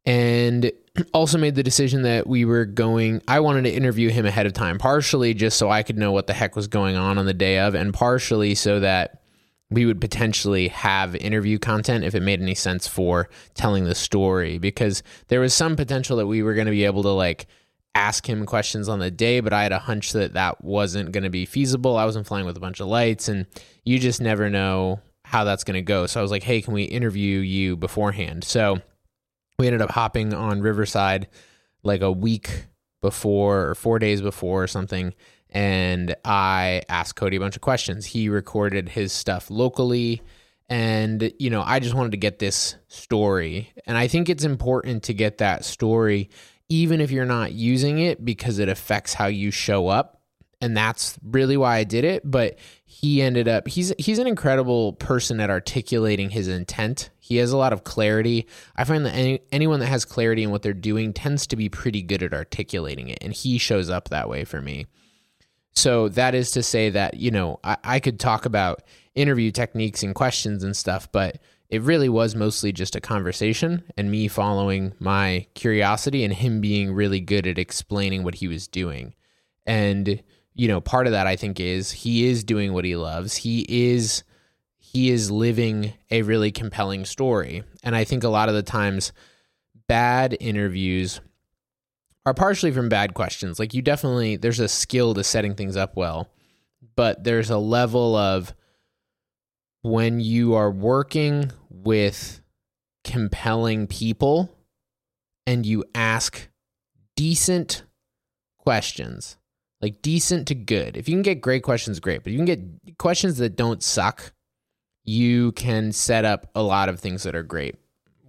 And 0.06 0.72
also 1.12 1.36
made 1.36 1.54
the 1.56 1.62
decision 1.62 2.02
that 2.02 2.26
we 2.26 2.44
were 2.44 2.64
going, 2.64 3.20
I 3.28 3.40
wanted 3.40 3.62
to 3.64 3.74
interview 3.74 4.08
him 4.08 4.24
ahead 4.24 4.46
of 4.46 4.54
time, 4.54 4.78
partially 4.78 5.34
just 5.34 5.58
so 5.58 5.70
I 5.70 5.82
could 5.82 5.98
know 5.98 6.12
what 6.12 6.26
the 6.26 6.32
heck 6.32 6.56
was 6.56 6.68
going 6.68 6.96
on 6.96 7.18
on 7.18 7.26
the 7.26 7.34
day 7.34 7.58
of, 7.58 7.74
and 7.74 7.92
partially 7.92 8.54
so 8.54 8.80
that 8.80 9.20
we 9.70 9.84
would 9.84 10.00
potentially 10.00 10.68
have 10.68 11.14
interview 11.16 11.58
content 11.58 12.04
if 12.04 12.14
it 12.14 12.22
made 12.22 12.40
any 12.40 12.54
sense 12.54 12.86
for 12.86 13.28
telling 13.54 13.84
the 13.84 13.94
story 13.94 14.58
because 14.58 15.02
there 15.26 15.40
was 15.40 15.52
some 15.52 15.76
potential 15.76 16.16
that 16.16 16.26
we 16.26 16.42
were 16.42 16.54
going 16.54 16.66
to 16.66 16.72
be 16.72 16.84
able 16.84 17.02
to 17.02 17.10
like 17.10 17.46
ask 17.94 18.26
him 18.26 18.46
questions 18.46 18.88
on 18.88 18.98
the 18.98 19.10
day 19.10 19.40
but 19.40 19.52
i 19.52 19.62
had 19.62 19.72
a 19.72 19.78
hunch 19.78 20.12
that 20.12 20.32
that 20.32 20.62
wasn't 20.62 21.10
going 21.12 21.24
to 21.24 21.30
be 21.30 21.44
feasible 21.44 21.96
i 21.96 22.04
wasn't 22.04 22.26
flying 22.26 22.46
with 22.46 22.56
a 22.56 22.60
bunch 22.60 22.80
of 22.80 22.86
lights 22.86 23.28
and 23.28 23.44
you 23.84 23.98
just 23.98 24.20
never 24.20 24.48
know 24.48 25.00
how 25.28 25.44
that's 25.44 25.62
going 25.62 25.75
to 25.75 25.82
go. 25.82 26.06
So 26.06 26.19
I 26.19 26.22
was 26.22 26.30
like, 26.30 26.42
hey, 26.42 26.62
can 26.62 26.72
we 26.72 26.84
interview 26.84 27.40
you 27.40 27.76
beforehand? 27.76 28.44
So 28.44 28.80
we 29.58 29.66
ended 29.66 29.82
up 29.82 29.90
hopping 29.90 30.32
on 30.32 30.62
Riverside 30.62 31.28
like 31.82 32.00
a 32.00 32.10
week 32.10 32.64
before 33.02 33.69
or 33.69 33.75
four 33.75 33.98
days 33.98 34.22
before 34.22 34.62
or 34.62 34.66
something. 34.66 35.12
And 35.50 36.16
I 36.25 36.80
asked 36.88 37.16
Cody 37.16 37.36
a 37.36 37.40
bunch 37.40 37.56
of 37.56 37.60
questions. 37.60 38.06
He 38.06 38.30
recorded 38.30 38.88
his 38.88 39.12
stuff 39.12 39.50
locally. 39.50 40.22
And, 40.70 41.30
you 41.38 41.50
know, 41.50 41.62
I 41.62 41.78
just 41.78 41.94
wanted 41.94 42.12
to 42.12 42.19
get 42.19 42.38
this 42.38 42.76
story. 42.88 43.70
And 43.84 43.98
I 43.98 44.08
think 44.08 44.30
it's 44.30 44.44
important 44.44 45.02
to 45.04 45.14
get 45.14 45.38
that 45.38 45.62
story, 45.62 46.30
even 46.70 47.02
if 47.02 47.10
you're 47.10 47.26
not 47.26 47.52
using 47.52 47.98
it, 47.98 48.25
because 48.25 48.58
it 48.58 48.70
affects 48.70 49.12
how 49.12 49.26
you 49.26 49.50
show 49.50 49.88
up 49.88 50.17
and 50.60 50.76
that's 50.76 51.19
really 51.22 51.56
why 51.56 51.76
I 51.76 51.84
did 51.84 52.05
it. 52.05 52.28
But 52.28 52.58
he 52.84 53.22
ended 53.22 53.49
up 53.49 53.69
he's 53.69 53.93
he's 53.99 54.19
an 54.19 54.26
incredible 54.26 54.94
person 54.94 55.40
at 55.40 55.50
articulating 55.50 56.31
his 56.31 56.49
intent. 56.49 57.10
He 57.20 57.37
has 57.37 57.52
a 57.52 57.56
lot 57.56 57.72
of 57.72 57.85
clarity. 57.85 58.47
I 58.76 58.85
find 58.85 59.04
that 59.06 59.14
any, 59.14 59.40
anyone 59.52 59.80
that 59.80 59.87
has 59.87 60.04
clarity 60.04 60.42
in 60.42 60.50
what 60.50 60.62
they're 60.62 60.73
doing 60.73 61.12
tends 61.12 61.47
to 61.49 61.56
be 61.56 61.68
pretty 61.68 62.02
good 62.02 62.23
at 62.23 62.32
articulating 62.32 63.09
it, 63.09 63.18
and 63.21 63.32
he 63.32 63.59
shows 63.59 63.90
up 63.90 64.09
that 64.09 64.28
way 64.28 64.44
for 64.44 64.61
me. 64.61 64.87
So 65.75 66.09
that 66.11 66.35
is 66.35 66.50
to 66.52 66.62
say 66.62 66.90
that 66.90 67.14
you 67.14 67.30
know 67.30 67.61
I, 67.62 67.76
I 67.85 68.00
could 68.00 68.18
talk 68.18 68.47
about 68.47 68.82
interview 69.14 69.50
techniques 69.50 70.02
and 70.02 70.14
questions 70.14 70.64
and 70.64 70.76
stuff, 70.76 71.11
but 71.12 71.38
it 71.68 71.82
really 71.82 72.09
was 72.09 72.35
mostly 72.35 72.73
just 72.73 72.97
a 72.97 73.00
conversation 73.00 73.82
and 73.97 74.11
me 74.11 74.26
following 74.26 74.94
my 74.99 75.47
curiosity 75.54 76.25
and 76.25 76.32
him 76.32 76.61
being 76.61 76.92
really 76.92 77.21
good 77.21 77.47
at 77.47 77.59
explaining 77.59 78.25
what 78.25 78.37
he 78.37 78.49
was 78.49 78.66
doing. 78.66 79.14
And 79.66 80.23
you 80.58 80.66
know, 80.66 80.80
part 80.80 81.06
of 81.06 81.12
that 81.12 81.28
I 81.28 81.36
think 81.36 81.60
is 81.60 81.92
he 81.92 82.26
is 82.26 82.42
doing 82.42 82.72
what 82.72 82.84
he 82.84 82.96
loves. 82.96 83.36
He 83.36 83.64
is 83.68 84.24
he 84.76 85.10
is 85.10 85.30
living 85.30 85.94
a 86.10 86.22
really 86.22 86.50
compelling 86.50 87.04
story. 87.04 87.62
And 87.84 87.94
I 87.94 88.04
think 88.04 88.24
a 88.24 88.28
lot 88.28 88.48
of 88.48 88.56
the 88.56 88.62
times 88.62 89.12
bad 89.86 90.36
interviews 90.40 91.20
are 92.26 92.34
partially 92.34 92.72
from 92.72 92.88
bad 92.88 93.14
questions. 93.14 93.60
Like 93.60 93.72
you 93.72 93.82
definitely 93.82 94.36
there's 94.36 94.58
a 94.58 94.68
skill 94.68 95.14
to 95.14 95.22
setting 95.22 95.54
things 95.54 95.76
up 95.76 95.96
well, 95.96 96.28
but 96.96 97.22
there's 97.22 97.50
a 97.50 97.58
level 97.58 98.16
of 98.16 98.52
when 99.82 100.18
you 100.18 100.54
are 100.54 100.72
working 100.72 101.52
with 101.70 102.40
compelling 103.04 103.86
people 103.86 104.50
and 105.46 105.64
you 105.64 105.84
ask 105.94 106.48
decent 107.14 107.84
questions 108.58 109.38
like 109.80 110.02
decent 110.02 110.49
to 110.49 110.54
good. 110.54 110.97
If 110.97 111.08
you 111.08 111.14
can 111.14 111.23
get 111.23 111.40
great 111.40 111.62
questions, 111.62 112.00
great. 112.00 112.23
But 112.23 112.32
you 112.32 112.38
can 112.38 112.47
get 112.47 112.99
questions 112.99 113.38
that 113.38 113.56
don't 113.56 113.82
suck, 113.82 114.32
you 115.04 115.52
can 115.52 115.92
set 115.92 116.25
up 116.25 116.50
a 116.54 116.62
lot 116.62 116.88
of 116.88 117.00
things 117.00 117.23
that 117.23 117.35
are 117.35 117.42
great. 117.42 117.76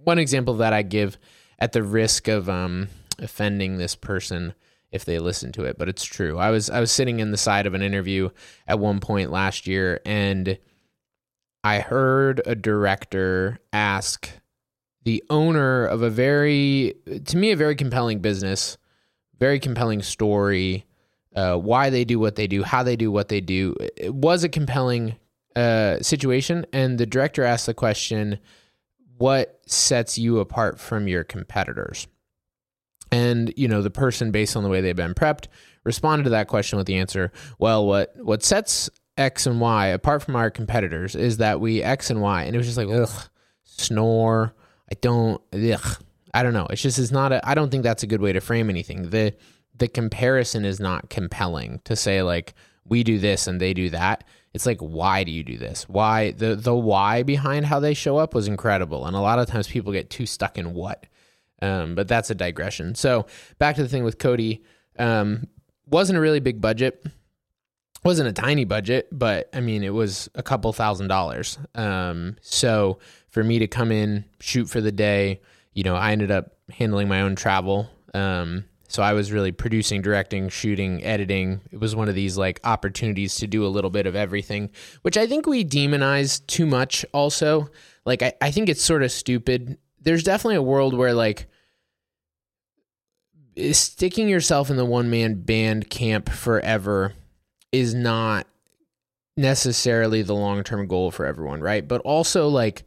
One 0.02 0.18
example 0.18 0.54
that 0.54 0.72
I 0.72 0.82
give 0.82 1.18
at 1.58 1.72
the 1.72 1.82
risk 1.82 2.28
of 2.28 2.48
um, 2.48 2.88
offending 3.18 3.76
this 3.76 3.94
person 3.94 4.54
if 4.90 5.04
they 5.04 5.18
listen 5.18 5.52
to 5.52 5.64
it, 5.64 5.78
but 5.78 5.88
it's 5.88 6.04
true. 6.04 6.38
I 6.38 6.50
was 6.50 6.68
I 6.68 6.80
was 6.80 6.90
sitting 6.90 7.20
in 7.20 7.30
the 7.30 7.36
side 7.36 7.66
of 7.66 7.74
an 7.74 7.82
interview 7.82 8.30
at 8.66 8.78
one 8.78 8.98
point 8.98 9.30
last 9.30 9.66
year 9.66 10.00
and 10.04 10.58
I 11.62 11.80
heard 11.80 12.40
a 12.46 12.54
director 12.54 13.60
ask 13.72 14.28
the 15.04 15.22
owner 15.30 15.86
of 15.86 16.02
a 16.02 16.10
very 16.10 16.94
to 17.24 17.36
me 17.36 17.52
a 17.52 17.56
very 17.56 17.76
compelling 17.76 18.20
business, 18.20 18.78
very 19.38 19.60
compelling 19.60 20.02
story 20.02 20.86
uh, 21.34 21.56
why 21.56 21.90
they 21.90 22.04
do 22.04 22.18
what 22.18 22.36
they 22.36 22.46
do, 22.46 22.62
how 22.62 22.82
they 22.82 22.96
do 22.96 23.10
what 23.10 23.28
they 23.28 23.40
do. 23.40 23.74
It 23.96 24.14
was 24.14 24.44
a 24.44 24.48
compelling 24.48 25.16
uh, 25.56 26.00
situation, 26.00 26.66
and 26.72 26.98
the 26.98 27.06
director 27.06 27.44
asked 27.44 27.66
the 27.66 27.74
question, 27.74 28.38
"What 29.18 29.60
sets 29.66 30.18
you 30.18 30.38
apart 30.38 30.80
from 30.80 31.08
your 31.08 31.24
competitors?" 31.24 32.06
And 33.12 33.52
you 33.56 33.68
know, 33.68 33.82
the 33.82 33.90
person, 33.90 34.30
based 34.30 34.56
on 34.56 34.62
the 34.62 34.68
way 34.68 34.80
they've 34.80 34.94
been 34.96 35.14
prepped, 35.14 35.46
responded 35.84 36.24
to 36.24 36.30
that 36.30 36.48
question 36.48 36.76
with 36.78 36.86
the 36.86 36.96
answer, 36.96 37.32
"Well, 37.58 37.86
what 37.86 38.14
what 38.16 38.42
sets 38.42 38.90
X 39.16 39.46
and 39.46 39.60
Y 39.60 39.86
apart 39.88 40.22
from 40.22 40.36
our 40.36 40.50
competitors 40.50 41.14
is 41.14 41.36
that 41.38 41.60
we 41.60 41.82
X 41.82 42.10
and 42.10 42.20
Y," 42.20 42.44
and 42.44 42.54
it 42.54 42.58
was 42.58 42.66
just 42.66 42.78
like, 42.78 42.88
ugh, 42.88 43.28
snore. 43.64 44.54
I 44.90 44.96
don't, 45.00 45.40
ugh, 45.52 46.02
I 46.34 46.42
don't 46.42 46.52
know. 46.52 46.66
It's 46.70 46.82
just 46.82 46.98
it's 46.98 47.12
not 47.12 47.32
a. 47.32 47.48
I 47.48 47.54
don't 47.54 47.70
think 47.70 47.84
that's 47.84 48.02
a 48.02 48.08
good 48.08 48.20
way 48.20 48.32
to 48.32 48.40
frame 48.40 48.70
anything. 48.70 49.10
the 49.10 49.34
The 49.80 49.88
comparison 49.88 50.64
is 50.64 50.78
not 50.78 51.10
compelling 51.10 51.80
to 51.84 51.96
say 51.96 52.22
like 52.22 52.54
we 52.84 53.02
do 53.02 53.18
this 53.18 53.46
and 53.46 53.60
they 53.60 53.74
do 53.74 53.90
that. 53.90 54.24
It's 54.52 54.66
like 54.66 54.78
why 54.78 55.24
do 55.24 55.32
you 55.32 55.42
do 55.42 55.58
this? 55.58 55.88
Why 55.88 56.32
the 56.32 56.54
the 56.54 56.74
why 56.74 57.22
behind 57.22 57.66
how 57.66 57.80
they 57.80 57.94
show 57.94 58.16
up 58.18 58.34
was 58.34 58.46
incredible, 58.46 59.06
and 59.06 59.16
a 59.16 59.20
lot 59.20 59.38
of 59.38 59.46
times 59.46 59.68
people 59.68 59.92
get 59.92 60.10
too 60.10 60.26
stuck 60.26 60.58
in 60.58 60.74
what. 60.74 61.06
Um, 61.62 61.94
but 61.94 62.08
that's 62.08 62.30
a 62.30 62.34
digression. 62.34 62.94
So 62.94 63.26
back 63.58 63.76
to 63.76 63.82
the 63.82 63.88
thing 63.88 64.04
with 64.04 64.18
Cody. 64.18 64.62
Um, 64.98 65.48
wasn't 65.86 66.18
a 66.18 66.20
really 66.20 66.40
big 66.40 66.60
budget. 66.60 67.04
Wasn't 68.02 68.28
a 68.28 68.32
tiny 68.32 68.64
budget, 68.64 69.08
but 69.12 69.50
I 69.52 69.60
mean, 69.60 69.82
it 69.84 69.92
was 69.92 70.30
a 70.34 70.42
couple 70.42 70.72
thousand 70.72 71.08
dollars. 71.08 71.58
Um, 71.74 72.36
so 72.40 72.98
for 73.28 73.44
me 73.44 73.58
to 73.58 73.66
come 73.66 73.92
in, 73.92 74.24
shoot 74.40 74.70
for 74.70 74.80
the 74.80 74.92
day, 74.92 75.40
you 75.74 75.84
know, 75.84 75.96
I 75.96 76.12
ended 76.12 76.30
up 76.30 76.56
handling 76.70 77.08
my 77.08 77.20
own 77.20 77.36
travel. 77.36 77.90
Um, 78.14 78.64
so 78.90 79.04
I 79.04 79.12
was 79.12 79.30
really 79.30 79.52
producing, 79.52 80.02
directing, 80.02 80.48
shooting, 80.48 81.04
editing. 81.04 81.60
It 81.70 81.78
was 81.78 81.94
one 81.94 82.08
of 82.08 82.16
these 82.16 82.36
like 82.36 82.58
opportunities 82.64 83.36
to 83.36 83.46
do 83.46 83.64
a 83.64 83.68
little 83.68 83.88
bit 83.88 84.04
of 84.04 84.16
everything, 84.16 84.70
which 85.02 85.16
I 85.16 85.28
think 85.28 85.46
we 85.46 85.64
demonize 85.64 86.44
too 86.48 86.66
much 86.66 87.06
also. 87.12 87.70
Like, 88.04 88.20
I, 88.20 88.32
I 88.40 88.50
think 88.50 88.68
it's 88.68 88.82
sort 88.82 89.04
of 89.04 89.12
stupid. 89.12 89.78
There's 90.00 90.24
definitely 90.24 90.56
a 90.56 90.62
world 90.62 90.94
where 90.94 91.14
like 91.14 91.46
sticking 93.70 94.28
yourself 94.28 94.70
in 94.70 94.76
the 94.76 94.84
one 94.84 95.08
man 95.08 95.42
band 95.42 95.88
camp 95.88 96.28
forever 96.28 97.12
is 97.70 97.94
not 97.94 98.48
necessarily 99.36 100.22
the 100.22 100.34
long 100.34 100.64
term 100.64 100.88
goal 100.88 101.12
for 101.12 101.26
everyone, 101.26 101.60
right? 101.60 101.86
But 101.86 102.00
also, 102.00 102.48
like, 102.48 102.82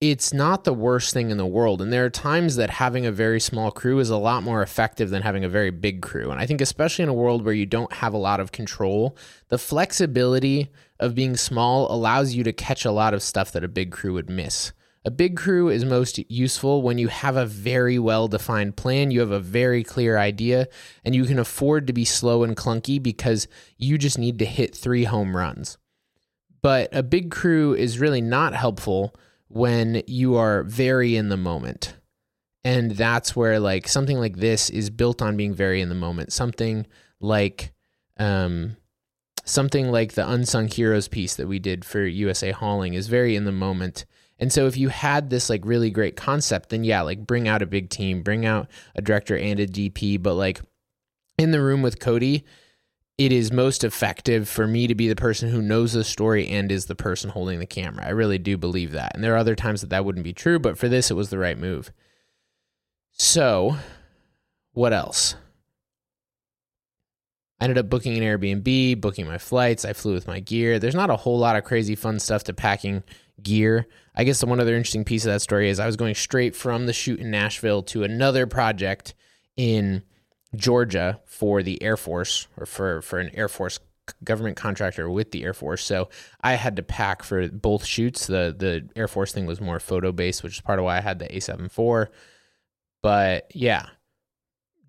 it's 0.00 0.32
not 0.32 0.62
the 0.62 0.72
worst 0.72 1.12
thing 1.12 1.30
in 1.30 1.38
the 1.38 1.46
world. 1.46 1.82
And 1.82 1.92
there 1.92 2.04
are 2.04 2.10
times 2.10 2.54
that 2.56 2.70
having 2.70 3.04
a 3.04 3.10
very 3.10 3.40
small 3.40 3.72
crew 3.72 3.98
is 3.98 4.10
a 4.10 4.16
lot 4.16 4.44
more 4.44 4.62
effective 4.62 5.10
than 5.10 5.22
having 5.22 5.44
a 5.44 5.48
very 5.48 5.70
big 5.70 6.02
crew. 6.02 6.30
And 6.30 6.40
I 6.40 6.46
think, 6.46 6.60
especially 6.60 7.02
in 7.02 7.08
a 7.08 7.14
world 7.14 7.44
where 7.44 7.54
you 7.54 7.66
don't 7.66 7.92
have 7.94 8.14
a 8.14 8.18
lot 8.18 8.38
of 8.38 8.52
control, 8.52 9.16
the 9.48 9.58
flexibility 9.58 10.70
of 11.00 11.16
being 11.16 11.36
small 11.36 11.92
allows 11.92 12.34
you 12.34 12.44
to 12.44 12.52
catch 12.52 12.84
a 12.84 12.92
lot 12.92 13.12
of 13.12 13.24
stuff 13.24 13.50
that 13.52 13.64
a 13.64 13.68
big 13.68 13.90
crew 13.90 14.12
would 14.12 14.30
miss. 14.30 14.72
A 15.04 15.10
big 15.10 15.36
crew 15.36 15.68
is 15.68 15.84
most 15.84 16.18
useful 16.30 16.82
when 16.82 16.98
you 16.98 17.08
have 17.08 17.36
a 17.36 17.46
very 17.46 17.98
well 17.98 18.28
defined 18.28 18.76
plan, 18.76 19.10
you 19.10 19.20
have 19.20 19.30
a 19.32 19.40
very 19.40 19.82
clear 19.82 20.16
idea, 20.18 20.68
and 21.04 21.14
you 21.14 21.24
can 21.24 21.38
afford 21.38 21.86
to 21.86 21.92
be 21.92 22.04
slow 22.04 22.44
and 22.44 22.56
clunky 22.56 23.02
because 23.02 23.48
you 23.78 23.98
just 23.98 24.18
need 24.18 24.38
to 24.38 24.44
hit 24.44 24.76
three 24.76 25.04
home 25.04 25.36
runs. 25.36 25.76
But 26.62 26.88
a 26.92 27.02
big 27.02 27.30
crew 27.30 27.74
is 27.74 27.98
really 27.98 28.20
not 28.20 28.54
helpful 28.54 29.14
when 29.48 30.02
you 30.06 30.36
are 30.36 30.62
very 30.62 31.16
in 31.16 31.28
the 31.28 31.36
moment. 31.36 31.94
And 32.64 32.92
that's 32.92 33.34
where 33.34 33.60
like 33.60 33.88
something 33.88 34.18
like 34.18 34.36
this 34.36 34.68
is 34.70 34.90
built 34.90 35.22
on 35.22 35.36
being 35.36 35.54
very 35.54 35.80
in 35.80 35.88
the 35.88 35.94
moment. 35.94 36.32
Something 36.32 36.86
like 37.20 37.72
um 38.18 38.76
something 39.44 39.90
like 39.90 40.12
the 40.12 40.28
unsung 40.28 40.68
heroes 40.68 41.08
piece 41.08 41.34
that 41.36 41.48
we 41.48 41.58
did 41.58 41.84
for 41.84 42.04
USA 42.04 42.50
Hauling 42.50 42.94
is 42.94 43.08
very 43.08 43.34
in 43.34 43.44
the 43.44 43.52
moment 43.52 44.04
and 44.38 44.52
so 44.52 44.66
if 44.66 44.76
you 44.76 44.88
had 44.88 45.30
this 45.30 45.50
like 45.50 45.62
really 45.64 45.90
great 45.90 46.16
concept, 46.16 46.68
then 46.68 46.84
yeah, 46.84 47.02
like 47.02 47.26
bring 47.26 47.48
out 47.48 47.62
a 47.62 47.66
big 47.66 47.90
team, 47.90 48.22
bring 48.22 48.46
out 48.46 48.68
a 48.94 49.02
director 49.02 49.36
and 49.36 49.58
a 49.58 49.66
DP, 49.66 50.22
but 50.22 50.34
like 50.34 50.60
in 51.38 51.50
the 51.50 51.60
room 51.60 51.82
with 51.82 51.98
Cody, 51.98 52.44
it 53.18 53.32
is 53.32 53.50
most 53.50 53.82
effective 53.82 54.48
for 54.48 54.68
me 54.68 54.86
to 54.86 54.94
be 54.94 55.08
the 55.08 55.16
person 55.16 55.50
who 55.50 55.60
knows 55.60 55.92
the 55.92 56.04
story 56.04 56.48
and 56.48 56.70
is 56.70 56.86
the 56.86 56.94
person 56.94 57.30
holding 57.30 57.58
the 57.58 57.66
camera. 57.66 58.06
I 58.06 58.10
really 58.10 58.38
do 58.38 58.56
believe 58.56 58.92
that. 58.92 59.12
And 59.14 59.24
there 59.24 59.34
are 59.34 59.38
other 59.38 59.56
times 59.56 59.80
that 59.80 59.90
that 59.90 60.04
wouldn't 60.04 60.22
be 60.22 60.32
true, 60.32 60.60
but 60.60 60.78
for 60.78 60.88
this, 60.88 61.10
it 61.10 61.14
was 61.14 61.28
the 61.28 61.38
right 61.38 61.58
move. 61.58 61.90
So, 63.10 63.76
what 64.72 64.92
else? 64.92 65.34
I 67.60 67.64
ended 67.64 67.78
up 67.78 67.90
booking 67.90 68.16
an 68.16 68.22
Airbnb, 68.22 69.00
booking 69.00 69.26
my 69.26 69.38
flights. 69.38 69.84
I 69.84 69.94
flew 69.94 70.14
with 70.14 70.28
my 70.28 70.38
gear. 70.38 70.78
There's 70.78 70.94
not 70.94 71.10
a 71.10 71.16
whole 71.16 71.40
lot 71.40 71.56
of 71.56 71.64
crazy 71.64 71.96
fun 71.96 72.20
stuff 72.20 72.44
to 72.44 72.52
packing 72.54 73.02
gear. 73.42 73.88
I 74.14 74.22
guess 74.22 74.38
the 74.38 74.46
one 74.46 74.60
other 74.60 74.76
interesting 74.76 75.04
piece 75.04 75.24
of 75.24 75.32
that 75.32 75.42
story 75.42 75.68
is 75.68 75.80
I 75.80 75.86
was 75.86 75.96
going 75.96 76.14
straight 76.14 76.54
from 76.54 76.86
the 76.86 76.92
shoot 76.92 77.18
in 77.18 77.32
Nashville 77.32 77.82
to 77.84 78.04
another 78.04 78.46
project 78.46 79.14
in 79.56 80.04
Georgia 80.56 81.20
for 81.26 81.62
the 81.62 81.82
Air 81.82 81.96
Force 81.96 82.48
or 82.56 82.66
for, 82.66 83.02
for 83.02 83.18
an 83.18 83.30
Air 83.34 83.48
Force 83.48 83.80
government 84.24 84.56
contractor 84.56 85.08
with 85.10 85.30
the 85.30 85.44
Air 85.44 85.54
Force. 85.54 85.84
So 85.84 86.08
I 86.40 86.54
had 86.54 86.76
to 86.76 86.82
pack 86.82 87.22
for 87.22 87.48
both 87.48 87.84
shoots. 87.84 88.26
The 88.26 88.54
the 88.56 88.88
Air 88.96 89.08
Force 89.08 89.32
thing 89.32 89.46
was 89.46 89.60
more 89.60 89.80
photo 89.80 90.12
based, 90.12 90.42
which 90.42 90.54
is 90.54 90.60
part 90.60 90.78
of 90.78 90.84
why 90.84 90.98
I 90.98 91.00
had 91.00 91.18
the 91.18 91.26
A7 91.26 91.66
IV. 91.66 92.08
But 93.02 93.50
yeah, 93.54 93.86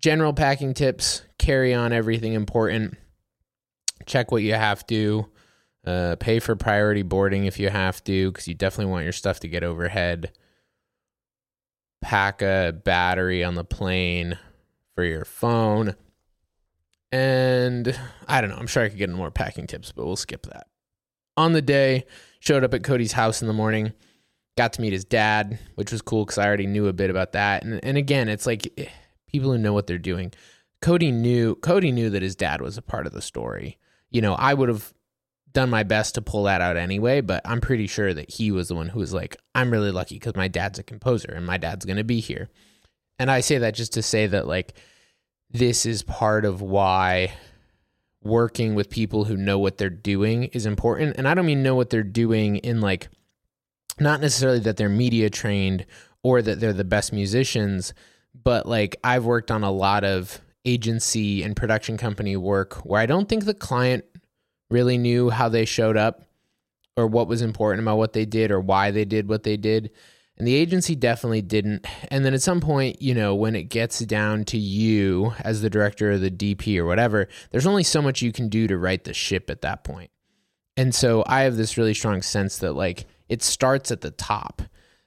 general 0.00 0.32
packing 0.32 0.74
tips, 0.74 1.22
carry 1.38 1.74
on 1.74 1.92
everything 1.92 2.32
important. 2.32 2.96
Check 4.06 4.32
what 4.32 4.42
you 4.42 4.54
have 4.54 4.86
to. 4.88 5.28
Uh, 5.86 6.14
pay 6.16 6.40
for 6.40 6.56
priority 6.56 7.02
boarding 7.02 7.46
if 7.46 7.58
you 7.58 7.70
have 7.70 8.04
to, 8.04 8.30
because 8.30 8.46
you 8.46 8.54
definitely 8.54 8.90
want 8.90 9.04
your 9.04 9.12
stuff 9.12 9.40
to 9.40 9.48
get 9.48 9.64
overhead. 9.64 10.32
Pack 12.02 12.42
a 12.42 12.72
battery 12.84 13.44
on 13.44 13.54
the 13.54 13.64
plane 13.64 14.38
for 15.00 15.04
your 15.06 15.24
phone. 15.24 15.96
And 17.10 17.98
I 18.28 18.42
don't 18.42 18.50
know, 18.50 18.56
I'm 18.56 18.66
sure 18.66 18.82
I 18.82 18.90
could 18.90 18.98
get 18.98 19.08
more 19.08 19.30
packing 19.30 19.66
tips, 19.66 19.92
but 19.92 20.04
we'll 20.04 20.14
skip 20.14 20.44
that. 20.44 20.66
On 21.38 21.54
the 21.54 21.62
day, 21.62 22.04
showed 22.40 22.64
up 22.64 22.74
at 22.74 22.84
Cody's 22.84 23.12
house 23.12 23.40
in 23.40 23.48
the 23.48 23.54
morning, 23.54 23.94
got 24.58 24.74
to 24.74 24.82
meet 24.82 24.92
his 24.92 25.06
dad, 25.06 25.58
which 25.76 25.90
was 25.90 26.02
cool 26.02 26.26
because 26.26 26.36
I 26.36 26.46
already 26.46 26.66
knew 26.66 26.86
a 26.86 26.92
bit 26.92 27.08
about 27.08 27.32
that. 27.32 27.64
And, 27.64 27.82
and 27.82 27.96
again, 27.96 28.28
it's 28.28 28.44
like 28.44 28.70
eh, 28.76 28.90
people 29.26 29.50
who 29.50 29.56
know 29.56 29.72
what 29.72 29.86
they're 29.86 29.96
doing. 29.96 30.34
Cody 30.82 31.10
knew 31.10 31.54
Cody 31.54 31.92
knew 31.92 32.10
that 32.10 32.20
his 32.20 32.36
dad 32.36 32.60
was 32.60 32.76
a 32.76 32.82
part 32.82 33.06
of 33.06 33.14
the 33.14 33.22
story. 33.22 33.78
You 34.10 34.20
know, 34.20 34.34
I 34.34 34.52
would 34.52 34.68
have 34.68 34.92
done 35.50 35.70
my 35.70 35.82
best 35.82 36.16
to 36.16 36.20
pull 36.20 36.42
that 36.42 36.60
out 36.60 36.76
anyway, 36.76 37.22
but 37.22 37.40
I'm 37.46 37.62
pretty 37.62 37.86
sure 37.86 38.12
that 38.12 38.32
he 38.32 38.52
was 38.52 38.68
the 38.68 38.74
one 38.74 38.90
who 38.90 38.98
was 38.98 39.14
like, 39.14 39.38
I'm 39.54 39.70
really 39.70 39.92
lucky 39.92 40.16
because 40.16 40.36
my 40.36 40.48
dad's 40.48 40.78
a 40.78 40.82
composer 40.82 41.32
and 41.34 41.46
my 41.46 41.56
dad's 41.56 41.86
going 41.86 41.96
to 41.96 42.04
be 42.04 42.20
here. 42.20 42.50
And 43.20 43.30
I 43.30 43.40
say 43.40 43.58
that 43.58 43.74
just 43.74 43.92
to 43.92 44.02
say 44.02 44.26
that, 44.28 44.48
like, 44.48 44.72
this 45.50 45.84
is 45.84 46.02
part 46.02 46.46
of 46.46 46.62
why 46.62 47.34
working 48.22 48.74
with 48.74 48.88
people 48.88 49.24
who 49.24 49.36
know 49.36 49.58
what 49.58 49.76
they're 49.76 49.90
doing 49.90 50.44
is 50.44 50.64
important. 50.64 51.18
And 51.18 51.28
I 51.28 51.34
don't 51.34 51.44
mean 51.44 51.62
know 51.62 51.74
what 51.74 51.90
they're 51.90 52.02
doing 52.02 52.56
in 52.56 52.80
like, 52.80 53.10
not 53.98 54.22
necessarily 54.22 54.60
that 54.60 54.78
they're 54.78 54.88
media 54.88 55.28
trained 55.28 55.84
or 56.22 56.40
that 56.40 56.60
they're 56.60 56.72
the 56.72 56.82
best 56.82 57.12
musicians, 57.12 57.92
but 58.42 58.64
like, 58.64 58.96
I've 59.04 59.26
worked 59.26 59.50
on 59.50 59.64
a 59.64 59.70
lot 59.70 60.02
of 60.02 60.40
agency 60.64 61.42
and 61.42 61.54
production 61.54 61.98
company 61.98 62.38
work 62.38 62.76
where 62.86 63.02
I 63.02 63.06
don't 63.06 63.28
think 63.28 63.44
the 63.44 63.52
client 63.52 64.06
really 64.70 64.96
knew 64.96 65.28
how 65.28 65.50
they 65.50 65.66
showed 65.66 65.98
up 65.98 66.22
or 66.96 67.06
what 67.06 67.28
was 67.28 67.42
important 67.42 67.82
about 67.82 67.98
what 67.98 68.14
they 68.14 68.24
did 68.24 68.50
or 68.50 68.60
why 68.60 68.90
they 68.90 69.04
did 69.04 69.28
what 69.28 69.42
they 69.42 69.58
did. 69.58 69.90
And 70.40 70.46
the 70.46 70.54
agency 70.54 70.94
definitely 70.96 71.42
didn't. 71.42 71.86
And 72.10 72.24
then 72.24 72.32
at 72.32 72.40
some 72.40 72.62
point, 72.62 73.02
you 73.02 73.12
know, 73.14 73.34
when 73.34 73.54
it 73.54 73.64
gets 73.64 73.98
down 73.98 74.44
to 74.46 74.56
you 74.56 75.34
as 75.40 75.60
the 75.60 75.68
director 75.68 76.12
or 76.12 76.16
the 76.16 76.30
DP 76.30 76.78
or 76.78 76.86
whatever, 76.86 77.28
there's 77.50 77.66
only 77.66 77.82
so 77.82 78.00
much 78.00 78.22
you 78.22 78.32
can 78.32 78.48
do 78.48 78.66
to 78.66 78.78
right 78.78 79.04
the 79.04 79.12
ship 79.12 79.50
at 79.50 79.60
that 79.60 79.84
point. 79.84 80.10
And 80.78 80.94
so 80.94 81.24
I 81.26 81.42
have 81.42 81.58
this 81.58 81.76
really 81.76 81.92
strong 81.92 82.22
sense 82.22 82.56
that 82.60 82.72
like 82.72 83.04
it 83.28 83.42
starts 83.42 83.90
at 83.90 84.00
the 84.00 84.12
top. 84.12 84.62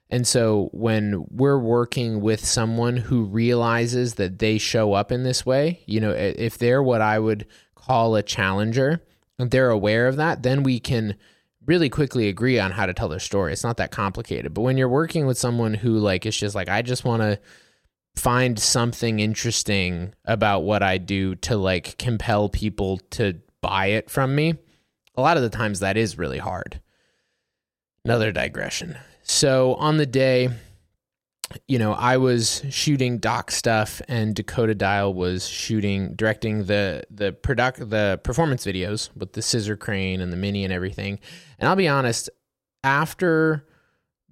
And 0.07 0.27
so 0.27 0.69
when 0.71 1.25
we're 1.31 1.57
working 1.57 2.21
with 2.21 2.45
someone 2.45 2.95
who 2.95 3.23
realizes 3.23 4.13
that 4.15 4.37
they 4.37 4.59
show 4.59 4.93
up 4.93 5.11
in 5.11 5.23
this 5.23 5.43
way, 5.43 5.81
you 5.87 5.99
know, 5.99 6.11
if 6.11 6.59
they're 6.59 6.83
what 6.83 7.01
I 7.01 7.17
would 7.17 7.47
call 7.73 8.15
a 8.15 8.21
challenger, 8.21 9.01
and 9.39 9.49
they're 9.49 9.71
aware 9.71 10.07
of 10.07 10.17
that, 10.17 10.43
then 10.43 10.61
we 10.61 10.79
can 10.79 11.15
really 11.65 11.89
quickly 11.89 12.27
agree 12.27 12.59
on 12.59 12.71
how 12.71 12.85
to 12.85 12.93
tell 12.93 13.09
their 13.09 13.19
story. 13.19 13.53
It's 13.53 13.63
not 13.63 13.77
that 13.77 13.91
complicated. 13.91 14.53
But 14.53 14.61
when 14.61 14.77
you're 14.77 14.89
working 14.89 15.25
with 15.25 15.37
someone 15.37 15.73
who 15.73 15.97
like 15.97 16.25
it's 16.25 16.37
just 16.37 16.55
like 16.55 16.69
I 16.69 16.81
just 16.81 17.05
want 17.05 17.21
to 17.21 17.39
find 18.15 18.59
something 18.59 19.19
interesting 19.19 20.13
about 20.25 20.61
what 20.61 20.83
I 20.83 20.97
do 20.97 21.35
to 21.35 21.57
like 21.57 21.97
compel 21.97 22.49
people 22.49 22.99
to 23.11 23.39
buy 23.61 23.87
it 23.87 24.09
from 24.09 24.35
me, 24.35 24.55
a 25.15 25.21
lot 25.21 25.37
of 25.37 25.43
the 25.43 25.49
times 25.49 25.79
that 25.79 25.97
is 25.97 26.17
really 26.17 26.37
hard. 26.37 26.81
Another 28.05 28.31
digression. 28.31 28.97
So 29.23 29.75
on 29.75 29.97
the 29.97 30.05
day 30.05 30.49
you 31.67 31.79
know, 31.79 31.93
I 31.93 32.17
was 32.17 32.63
shooting 32.69 33.17
doc 33.17 33.51
stuff 33.51 34.01
and 34.07 34.35
Dakota 34.35 34.75
Dial 34.75 35.13
was 35.13 35.47
shooting 35.47 36.13
directing 36.15 36.65
the 36.65 37.03
the 37.09 37.31
product 37.31 37.89
the 37.89 38.19
performance 38.23 38.65
videos 38.65 39.09
with 39.15 39.33
the 39.33 39.41
scissor 39.41 39.77
crane 39.77 40.21
and 40.21 40.31
the 40.31 40.37
mini 40.37 40.63
and 40.63 40.73
everything. 40.73 41.19
And 41.59 41.67
I'll 41.67 41.75
be 41.75 41.87
honest, 41.87 42.29
after 42.83 43.65